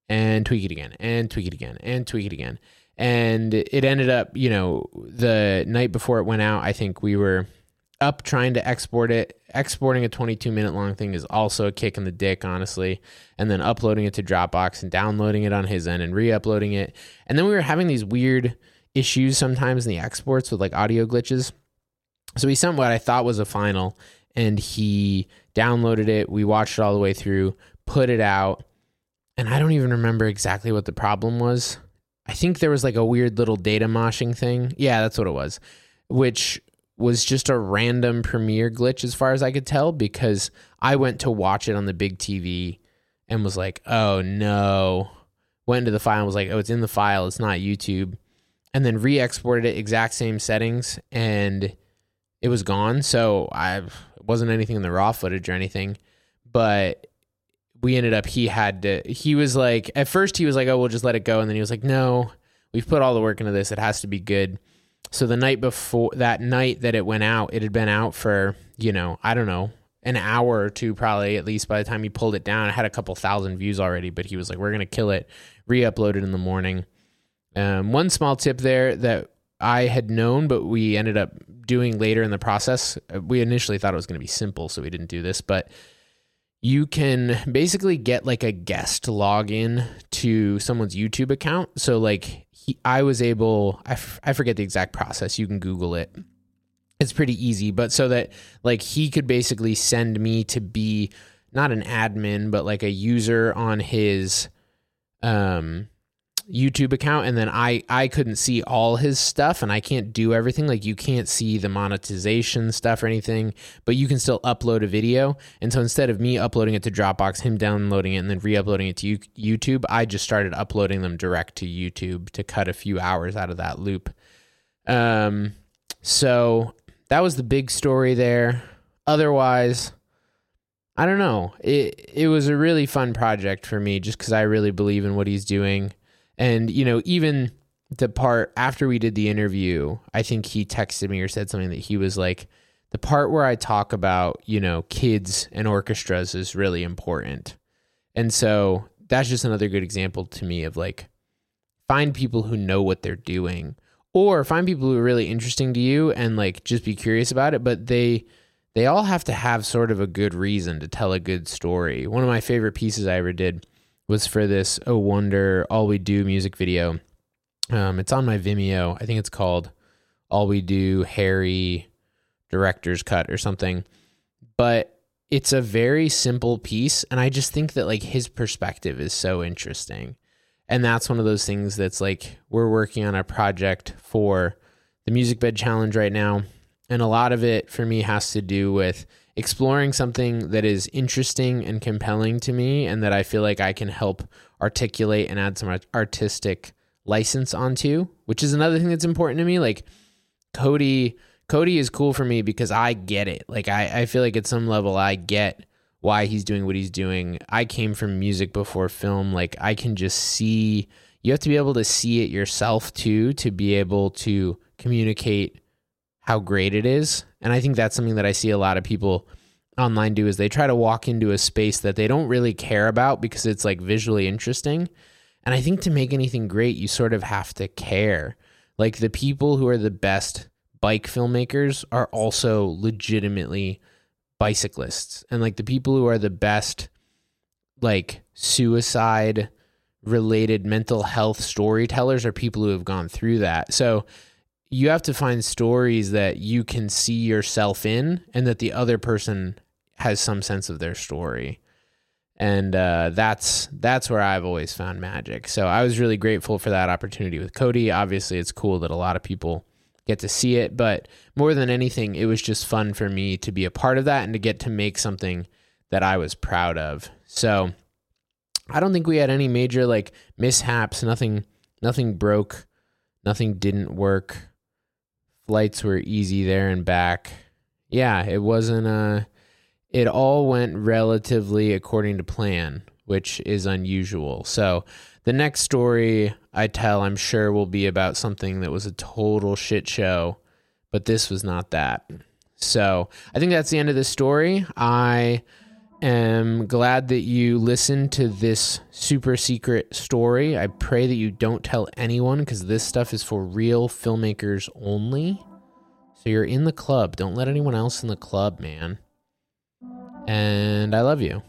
and 0.07 0.45
tweak 0.45 0.63
it 0.63 0.71
again, 0.71 0.95
and 0.99 1.29
tweak 1.31 1.47
it 1.47 1.53
again, 1.53 1.77
and 1.81 2.05
tweak 2.05 2.27
it 2.27 2.33
again. 2.33 2.59
And 2.97 3.53
it 3.53 3.83
ended 3.83 4.09
up, 4.09 4.35
you 4.35 4.49
know, 4.49 4.89
the 4.93 5.65
night 5.67 5.91
before 5.91 6.19
it 6.19 6.23
went 6.23 6.41
out, 6.41 6.63
I 6.63 6.71
think 6.71 7.03
we 7.03 7.15
were 7.15 7.47
up 7.99 8.23
trying 8.23 8.53
to 8.53 8.67
export 8.67 9.11
it. 9.11 9.39
Exporting 9.53 10.05
a 10.05 10.09
22 10.09 10.51
minute 10.51 10.73
long 10.73 10.95
thing 10.95 11.13
is 11.13 11.25
also 11.25 11.67
a 11.67 11.71
kick 11.71 11.97
in 11.97 12.05
the 12.05 12.11
dick, 12.11 12.45
honestly. 12.45 13.01
And 13.37 13.49
then 13.49 13.61
uploading 13.61 14.05
it 14.05 14.13
to 14.15 14.23
Dropbox 14.23 14.81
and 14.81 14.91
downloading 14.91 15.43
it 15.43 15.53
on 15.53 15.65
his 15.65 15.87
end 15.87 16.03
and 16.03 16.15
re 16.15 16.31
uploading 16.31 16.73
it. 16.73 16.95
And 17.27 17.37
then 17.37 17.45
we 17.45 17.51
were 17.51 17.61
having 17.61 17.87
these 17.87 18.05
weird 18.05 18.57
issues 18.93 19.37
sometimes 19.37 19.85
in 19.85 19.89
the 19.89 19.99
exports 19.99 20.51
with 20.51 20.61
like 20.61 20.73
audio 20.73 21.05
glitches. 21.05 21.51
So 22.37 22.47
he 22.47 22.55
sent 22.55 22.77
what 22.77 22.91
I 22.91 22.97
thought 22.97 23.25
was 23.25 23.39
a 23.39 23.45
final 23.45 23.97
and 24.35 24.59
he 24.59 25.27
downloaded 25.53 26.07
it. 26.07 26.29
We 26.29 26.43
watched 26.43 26.77
it 26.77 26.81
all 26.81 26.93
the 26.93 26.99
way 26.99 27.13
through, 27.13 27.55
put 27.85 28.09
it 28.09 28.19
out, 28.19 28.63
and 29.37 29.49
I 29.49 29.59
don't 29.59 29.71
even 29.71 29.91
remember 29.91 30.25
exactly 30.25 30.71
what 30.71 30.85
the 30.85 30.91
problem 30.91 31.39
was. 31.39 31.77
I 32.27 32.33
think 32.33 32.59
there 32.59 32.69
was 32.69 32.83
like 32.83 32.95
a 32.95 33.05
weird 33.05 33.37
little 33.37 33.55
data 33.55 33.87
moshing 33.87 34.35
thing. 34.35 34.73
Yeah, 34.77 35.01
that's 35.01 35.17
what 35.17 35.27
it 35.27 35.31
was, 35.31 35.59
which 36.07 36.61
was 36.97 37.25
just 37.25 37.49
a 37.49 37.57
random 37.57 38.23
Premiere 38.23 38.71
glitch 38.71 39.03
as 39.03 39.13
far 39.13 39.33
as 39.33 39.43
I 39.43 39.51
could 39.51 39.65
tell 39.65 39.91
because 39.91 40.49
I 40.79 40.95
went 40.95 41.19
to 41.21 41.31
watch 41.31 41.67
it 41.67 41.75
on 41.75 41.85
the 41.85 41.93
big 41.93 42.17
TV 42.17 42.79
and 43.27 43.43
was 43.43 43.57
like, 43.57 43.81
oh 43.85 44.21
no. 44.21 45.11
Went 45.67 45.79
into 45.79 45.91
the 45.91 45.99
file 45.99 46.19
and 46.19 46.25
was 46.25 46.35
like, 46.35 46.49
oh, 46.51 46.59
it's 46.59 46.69
in 46.69 46.81
the 46.81 46.87
file, 46.87 47.27
it's 47.27 47.39
not 47.39 47.57
YouTube. 47.57 48.15
And 48.73 48.85
then 48.85 49.01
re 49.01 49.19
exported 49.19 49.65
it, 49.65 49.77
exact 49.77 50.13
same 50.13 50.37
settings, 50.37 50.99
and 51.11 51.75
it 52.41 52.49
was 52.49 52.61
gone. 52.63 53.01
So 53.01 53.49
I 53.51 53.83
wasn't 54.21 54.51
anything 54.51 54.75
in 54.75 54.81
the 54.81 54.91
raw 54.91 55.11
footage 55.11 55.49
or 55.49 55.53
anything, 55.53 55.97
but 56.51 57.07
we 57.85 57.95
ended 57.95 58.15
up 58.15 58.25
he 58.25 58.47
had 58.47 58.81
to 58.81 59.03
he 59.05 59.35
was 59.35 59.55
like 59.55 59.91
at 59.95 60.07
first 60.07 60.37
he 60.37 60.45
was 60.47 60.55
like 60.55 60.67
oh 60.67 60.79
we'll 60.79 60.87
just 60.87 61.03
let 61.03 61.15
it 61.15 61.23
go. 61.23 61.39
And 61.39 61.47
then 61.47 61.55
he 61.55 61.59
was 61.59 61.69
like 61.69 61.83
no 61.83 62.31
we've 62.73 62.87
put 62.87 63.03
all 63.03 63.13
the 63.13 63.21
work 63.21 63.39
into 63.39 63.51
this. 63.51 63.71
It 63.71 63.77
has 63.77 64.01
to 64.01 64.07
be 64.07 64.19
good. 64.19 64.57
So 65.11 65.27
the 65.27 65.37
night 65.37 65.61
before 65.61 66.09
that 66.15 66.41
night 66.41 66.81
that 66.81 66.95
it 66.95 67.05
went 67.05 67.21
out 67.21 67.53
it 67.53 67.61
had 67.61 67.71
been 67.71 67.87
out 67.87 68.15
for 68.15 68.55
you 68.77 68.91
know 68.91 69.19
i 69.23 69.35
don't 69.35 69.45
know 69.45 69.69
an 70.01 70.17
hour 70.17 70.61
or 70.61 70.71
two 70.71 70.95
probably 70.95 71.37
at 71.37 71.45
least 71.45 71.67
by 71.67 71.77
the 71.77 71.87
time 71.87 72.01
he 72.01 72.09
pulled 72.09 72.33
it 72.33 72.43
down. 72.43 72.67
It 72.67 72.71
had 72.71 72.85
a 72.85 72.89
couple 72.89 73.13
thousand 73.13 73.59
views 73.59 73.79
already 73.79 74.09
but 74.09 74.25
he 74.25 74.35
was 74.35 74.49
like 74.49 74.57
we're 74.57 74.71
gonna 74.71 74.87
kill 74.87 75.11
it. 75.11 75.29
Re-upload 75.67 76.15
it 76.15 76.23
in 76.23 76.31
the 76.31 76.39
morning. 76.39 76.85
Um, 77.55 77.91
one 77.91 78.09
small 78.09 78.35
tip 78.35 78.57
there 78.57 78.95
that 78.95 79.29
i 79.59 79.83
had 79.83 80.09
known 80.09 80.47
but 80.47 80.63
we 80.63 80.97
ended 80.97 81.17
up 81.17 81.33
doing 81.67 81.99
later 81.99 82.23
in 82.23 82.31
the 82.31 82.39
process. 82.39 82.97
Uh, 83.13 83.21
we 83.21 83.41
initially 83.41 83.77
thought 83.77 83.93
it 83.93 83.95
was 83.95 84.07
going 84.07 84.19
to 84.19 84.19
be 84.19 84.27
simple, 84.27 84.69
so 84.69 84.81
we 84.81 84.89
didn't 84.89 85.07
do 85.07 85.21
this, 85.21 85.41
but 85.41 85.69
you 86.65 86.87
can 86.87 87.37
basically 87.51 87.95
get 87.95 88.25
like 88.25 88.41
a 88.41 88.51
guest 88.51 89.03
login 89.03 89.85
to 90.09 90.57
someone's 90.57 90.95
YouTube 90.95 91.29
account. 91.29 91.69
So 91.79 91.99
like 91.99 92.47
he, 92.49 92.79
I 92.83 93.03
was 93.03 93.21
able, 93.21 93.79
I, 93.85 93.91
f- 93.91 94.19
I 94.23 94.33
forget 94.33 94.57
the 94.57 94.63
exact 94.63 94.91
process. 94.91 95.37
You 95.37 95.45
can 95.45 95.59
Google 95.59 95.93
it. 95.93 96.11
It's 96.99 97.13
pretty 97.13 97.33
easy, 97.33 97.69
but 97.69 97.91
so 97.91 98.07
that 98.07 98.31
like 98.63 98.81
he 98.81 99.11
could 99.11 99.27
basically 99.27 99.75
send 99.75 100.19
me 100.19 100.43
to 100.45 100.59
be 100.59 101.11
not 101.53 101.71
an 101.71 101.83
admin, 101.83 102.49
but 102.49 102.65
like 102.65 102.81
a 102.81 102.89
user 102.89 103.53
on 103.53 103.79
his 103.79 104.49
um 105.21 105.87
YouTube 106.51 106.93
account 106.93 107.25
and 107.25 107.35
then 107.35 107.49
I 107.49 107.83
I 107.89 108.07
couldn't 108.07 108.35
see 108.35 108.61
all 108.61 108.97
his 108.97 109.17
stuff 109.17 109.63
and 109.63 109.71
I 109.71 109.79
can't 109.79 110.13
do 110.13 110.33
everything. 110.33 110.67
Like 110.67 110.85
you 110.85 110.95
can't 110.95 111.27
see 111.27 111.57
the 111.57 111.69
monetization 111.69 112.71
stuff 112.71 113.01
or 113.01 113.07
anything 113.07 113.53
but 113.83 113.95
you 113.95 114.07
can 114.07 114.19
still 114.19 114.39
upload 114.41 114.83
a 114.83 114.87
video. 114.87 115.37
And 115.61 115.73
so 115.73 115.81
instead 115.81 116.09
of 116.09 116.19
me 116.19 116.37
uploading 116.37 116.75
it 116.75 116.83
to 116.83 116.91
Dropbox 116.91 117.41
him 117.41 117.57
downloading 117.57 118.13
it 118.13 118.17
and 118.17 118.29
then 118.29 118.39
re-uploading 118.39 118.87
it 118.87 118.97
to 118.97 119.17
YouTube 119.17 119.85
I 119.89 120.05
just 120.05 120.23
started 120.23 120.53
uploading 120.53 121.01
them 121.01 121.17
direct 121.17 121.55
to 121.57 121.65
YouTube 121.65 122.29
to 122.31 122.43
cut 122.43 122.67
a 122.67 122.73
few 122.73 122.99
hours 122.99 123.35
out 123.35 123.49
of 123.49 123.57
that 123.57 123.79
loop. 123.79 124.13
Um 124.85 125.53
so 126.01 126.75
that 127.09 127.21
was 127.21 127.37
the 127.37 127.43
big 127.43 127.71
story 127.71 128.13
there. 128.13 128.61
Otherwise 129.07 129.93
I 130.95 131.07
don't 131.07 131.17
know. 131.17 131.55
It 131.59 132.11
it 132.13 132.27
was 132.27 132.49
a 132.49 132.55
really 132.55 132.85
fun 132.85 133.13
project 133.13 133.65
for 133.65 133.79
me 133.79 133.99
just 133.99 134.19
cuz 134.19 134.31
I 134.31 134.41
really 134.41 134.71
believe 134.71 135.05
in 135.05 135.15
what 135.15 135.25
he's 135.25 135.43
doing 135.43 135.91
and, 136.37 136.69
you 136.69 136.85
know, 136.85 137.01
even 137.05 137.51
the 137.95 138.09
part 138.09 138.51
after 138.57 138.87
we 138.87 138.99
did 138.99 139.15
the 139.15 139.29
interview, 139.29 139.97
I 140.13 140.23
think 140.23 140.45
he 140.45 140.65
texted 140.65 141.09
me 141.09 141.21
or 141.21 141.27
said 141.27 141.49
something 141.49 141.69
that 141.69 141.75
he 141.75 141.97
was 141.97 142.17
like, 142.17 142.47
the 142.91 142.97
part 142.97 143.31
where 143.31 143.45
I 143.45 143.55
talk 143.55 143.93
about, 143.93 144.41
you 144.45 144.59
know, 144.59 144.83
kids 144.83 145.49
and 145.51 145.67
orchestras 145.67 146.35
is 146.35 146.55
really 146.55 146.83
important. 146.83 147.57
And 148.15 148.33
so 148.33 148.87
that's 149.07 149.29
just 149.29 149.45
another 149.45 149.67
good 149.67 149.83
example 149.83 150.25
to 150.27 150.45
me 150.45 150.63
of 150.63 150.77
like, 150.77 151.09
find 151.87 152.13
people 152.13 152.43
who 152.43 152.57
know 152.57 152.81
what 152.81 153.01
they're 153.01 153.15
doing 153.15 153.75
or 154.13 154.43
find 154.43 154.65
people 154.65 154.87
who 154.87 154.97
are 154.97 155.03
really 155.03 155.27
interesting 155.27 155.73
to 155.73 155.79
you 155.79 156.11
and 156.11 156.37
like 156.37 156.63
just 156.63 156.83
be 156.85 156.95
curious 156.95 157.31
about 157.31 157.53
it 157.53 157.63
but 157.63 157.87
they 157.87 158.25
they 158.73 158.85
all 158.85 159.03
have 159.03 159.23
to 159.23 159.33
have 159.33 159.65
sort 159.65 159.91
of 159.91 159.99
a 159.99 160.07
good 160.07 160.33
reason 160.33 160.79
to 160.79 160.87
tell 160.87 161.13
a 161.13 161.19
good 161.19 161.47
story 161.47 162.07
one 162.07 162.23
of 162.23 162.29
my 162.29 162.41
favorite 162.41 162.73
pieces 162.73 163.07
i 163.07 163.15
ever 163.15 163.33
did 163.33 163.65
was 164.07 164.27
for 164.27 164.47
this 164.47 164.79
Oh 164.85 164.97
Wonder 164.97 165.65
All 165.69 165.87
We 165.87 165.97
Do 165.97 166.23
music 166.23 166.55
video. 166.55 166.99
Um, 167.69 167.99
it's 167.99 168.11
on 168.11 168.25
my 168.25 168.37
Vimeo. 168.37 168.97
I 169.01 169.05
think 169.05 169.19
it's 169.19 169.29
called 169.29 169.71
All 170.29 170.47
We 170.47 170.61
Do 170.61 171.03
Harry 171.03 171.87
Director's 172.49 173.03
Cut 173.03 173.29
or 173.29 173.37
something. 173.37 173.83
But 174.57 174.99
it's 175.31 175.53
a 175.53 175.61
very 175.61 176.07
simple 176.09 176.57
piece. 176.57 177.03
And 177.05 177.19
I 177.19 177.29
just 177.29 177.51
think 177.51 177.73
that 177.73 177.87
like 177.87 178.03
his 178.03 178.27
perspective 178.27 178.99
is 178.99 179.13
so 179.13 179.43
interesting. 179.43 180.15
And 180.67 180.83
that's 180.83 181.09
one 181.09 181.19
of 181.19 181.25
those 181.25 181.45
things 181.45 181.75
that's 181.75 182.01
like 182.01 182.37
we're 182.49 182.69
working 182.69 183.05
on 183.05 183.15
a 183.15 183.23
project 183.23 183.93
for 183.97 184.55
the 185.05 185.11
Musicbed 185.11 185.55
Challenge 185.55 185.95
right 185.95 186.13
now. 186.13 186.43
And 186.89 187.01
a 187.01 187.07
lot 187.07 187.31
of 187.31 187.43
it 187.43 187.69
for 187.69 187.85
me 187.85 188.01
has 188.03 188.31
to 188.31 188.41
do 188.41 188.71
with 188.71 189.05
exploring 189.37 189.91
something 189.91 190.49
that 190.49 190.63
is 190.63 190.89
interesting 190.93 191.65
and 191.65 191.81
compelling 191.81 192.39
to 192.39 192.53
me 192.53 192.85
and 192.87 193.03
that 193.03 193.13
I 193.13 193.23
feel 193.23 193.41
like 193.41 193.59
I 193.59 193.73
can 193.73 193.89
help 193.89 194.23
articulate 194.61 195.29
and 195.29 195.39
add 195.39 195.57
some 195.57 195.77
artistic 195.93 196.73
license 197.05 197.53
onto, 197.53 198.07
which 198.25 198.43
is 198.43 198.53
another 198.53 198.79
thing 198.79 198.89
that's 198.89 199.05
important 199.05 199.37
to 199.39 199.45
me. 199.45 199.59
Like 199.59 199.85
Cody, 200.53 201.17
Cody 201.47 201.77
is 201.77 201.89
cool 201.89 202.13
for 202.13 202.23
me 202.25 202.41
because 202.41 202.71
I 202.71 202.93
get 202.93 203.27
it. 203.27 203.43
Like 203.47 203.67
I, 203.67 204.01
I 204.01 204.05
feel 204.05 204.21
like 204.21 204.37
at 204.37 204.47
some 204.47 204.67
level 204.67 204.95
I 204.95 205.15
get 205.15 205.65
why 205.99 206.25
he's 206.25 206.43
doing 206.43 206.65
what 206.65 206.75
he's 206.75 206.91
doing. 206.91 207.39
I 207.49 207.65
came 207.65 207.93
from 207.93 208.19
music 208.19 208.53
before 208.53 208.89
film. 208.89 209.33
Like 209.33 209.55
I 209.59 209.75
can 209.75 209.95
just 209.95 210.17
see, 210.17 210.87
you 211.23 211.31
have 211.31 211.39
to 211.41 211.49
be 211.49 211.57
able 211.57 211.73
to 211.73 211.83
see 211.83 212.23
it 212.23 212.29
yourself 212.29 212.93
too 212.93 213.33
to 213.33 213.51
be 213.51 213.73
able 213.73 214.11
to 214.11 214.57
communicate 214.77 215.59
how 216.25 216.39
great 216.39 216.73
it 216.73 216.85
is. 216.85 217.23
And 217.41 217.53
I 217.53 217.61
think 217.61 217.75
that's 217.75 217.95
something 217.95 218.15
that 218.15 218.25
I 218.25 218.31
see 218.31 218.49
a 218.49 218.57
lot 218.57 218.77
of 218.77 218.83
people 218.83 219.27
online 219.77 220.13
do 220.13 220.27
is 220.27 220.37
they 220.37 220.49
try 220.49 220.65
to 220.67 220.75
walk 220.75 221.07
into 221.07 221.31
a 221.31 221.37
space 221.37 221.79
that 221.81 221.95
they 221.95 222.07
don't 222.07 222.27
really 222.27 222.53
care 222.53 222.87
about 222.87 223.21
because 223.21 223.45
it's 223.45 223.65
like 223.65 223.79
visually 223.79 224.27
interesting. 224.27 224.89
And 225.43 225.53
I 225.53 225.61
think 225.61 225.81
to 225.81 225.91
make 225.91 226.13
anything 226.13 226.47
great, 226.47 226.75
you 226.75 226.87
sort 226.87 227.13
of 227.13 227.23
have 227.23 227.53
to 227.55 227.67
care. 227.67 228.37
Like 228.77 228.97
the 228.97 229.09
people 229.09 229.57
who 229.57 229.67
are 229.67 229.77
the 229.77 229.91
best 229.91 230.49
bike 230.81 231.07
filmmakers 231.07 231.85
are 231.91 232.07
also 232.07 232.65
legitimately 232.65 233.79
bicyclists. 234.39 235.23
And 235.29 235.41
like 235.41 235.57
the 235.57 235.63
people 235.63 235.95
who 235.95 236.07
are 236.07 236.17
the 236.17 236.31
best 236.31 236.89
like 237.81 238.23
suicide 238.33 239.49
related 240.03 240.65
mental 240.65 241.03
health 241.03 241.41
storytellers 241.41 242.25
are 242.25 242.31
people 242.31 242.63
who 242.63 242.69
have 242.69 242.85
gone 242.85 243.09
through 243.09 243.39
that. 243.39 243.73
So 243.73 244.05
you 244.75 244.89
have 244.89 245.01
to 245.03 245.13
find 245.13 245.43
stories 245.43 246.11
that 246.11 246.37
you 246.37 246.63
can 246.63 246.89
see 246.89 247.13
yourself 247.13 247.85
in 247.85 248.23
and 248.33 248.45
that 248.47 248.59
the 248.59 248.73
other 248.73 248.97
person 248.97 249.57
has 249.95 250.19
some 250.19 250.41
sense 250.41 250.69
of 250.69 250.79
their 250.79 250.95
story 250.95 251.59
and 252.37 252.75
uh, 252.75 253.11
that's 253.13 253.69
that's 253.71 254.09
where 254.09 254.21
I've 254.21 254.45
always 254.45 254.73
found 254.73 254.99
magic. 254.99 255.47
So 255.47 255.67
I 255.67 255.83
was 255.83 255.99
really 255.99 256.17
grateful 256.17 256.59
for 256.59 256.69
that 256.69 256.89
opportunity 256.89 257.39
with 257.39 257.53
Cody. 257.53 257.91
Obviously, 257.91 258.37
it's 258.37 258.51
cool 258.51 258.79
that 258.79 258.91
a 258.91 258.95
lot 258.95 259.15
of 259.15 259.23
people 259.23 259.65
get 260.05 260.19
to 260.19 260.29
see 260.29 260.57
it, 260.57 260.75
but 260.75 261.07
more 261.35 261.53
than 261.53 261.69
anything, 261.69 262.15
it 262.15 262.25
was 262.25 262.41
just 262.41 262.65
fun 262.65 262.93
for 262.93 263.09
me 263.09 263.37
to 263.37 263.51
be 263.51 263.65
a 263.65 263.71
part 263.71 263.97
of 263.97 264.05
that 264.05 264.23
and 264.23 264.33
to 264.33 264.39
get 264.39 264.59
to 264.59 264.69
make 264.69 264.97
something 264.97 265.47
that 265.89 266.03
I 266.03 266.17
was 266.17 266.35
proud 266.35 266.77
of. 266.77 267.09
So 267.25 267.71
I 268.69 268.79
don't 268.79 268.93
think 268.93 269.07
we 269.07 269.17
had 269.17 269.29
any 269.29 269.47
major 269.47 269.87
like 269.87 270.11
mishaps. 270.37 271.03
Nothing 271.03 271.45
nothing 271.81 272.17
broke. 272.17 272.67
Nothing 273.23 273.55
didn't 273.55 273.95
work. 273.95 274.49
Flights 275.47 275.83
were 275.83 275.97
easy 275.97 276.45
there 276.45 276.69
and 276.69 276.83
back. 276.83 277.31
Yeah, 277.89 278.25
it 278.25 278.41
wasn't 278.41 278.87
a 278.87 279.27
it 279.95 280.07
all 280.07 280.49
went 280.49 280.75
relatively 280.75 281.71
according 281.71 282.17
to 282.17 282.23
plan, 282.23 282.83
which 283.05 283.41
is 283.45 283.65
unusual. 283.65 284.43
So, 284.43 284.83
the 285.23 285.31
next 285.31 285.61
story 285.61 286.35
I 286.53 286.67
tell, 286.67 287.01
I'm 287.01 287.15
sure, 287.15 287.51
will 287.51 287.65
be 287.65 287.87
about 287.87 288.17
something 288.17 288.59
that 288.59 288.71
was 288.71 288.85
a 288.85 288.91
total 288.91 289.55
shit 289.55 289.87
show, 289.87 290.37
but 290.91 291.05
this 291.05 291.29
was 291.29 291.45
not 291.45 291.71
that. 291.71 292.09
So, 292.57 293.09
I 293.33 293.39
think 293.39 293.51
that's 293.51 293.69
the 293.69 293.79
end 293.79 293.87
of 293.87 293.95
the 293.95 294.03
story. 294.03 294.65
I 294.75 295.43
am 296.01 296.67
glad 296.67 297.07
that 297.09 297.21
you 297.21 297.57
listened 297.57 298.11
to 298.13 298.27
this 298.27 298.79
super 298.91 299.37
secret 299.37 299.95
story. 299.95 300.57
I 300.57 300.67
pray 300.67 301.07
that 301.07 301.15
you 301.15 301.31
don't 301.31 301.63
tell 301.63 301.87
anyone 301.97 302.39
because 302.39 302.65
this 302.65 302.83
stuff 302.83 303.13
is 303.13 303.23
for 303.23 303.43
real 303.43 303.89
filmmakers 303.89 304.69
only. 304.75 305.39
So, 306.15 306.29
you're 306.29 306.43
in 306.43 306.63
the 306.63 306.71
club. 306.71 307.15
Don't 307.15 307.35
let 307.35 307.47
anyone 307.47 307.75
else 307.75 308.01
in 308.01 308.09
the 308.09 308.15
club, 308.15 308.59
man 308.59 308.99
and 310.27 310.95
I 310.95 311.01
love 311.01 311.21
you. 311.21 311.41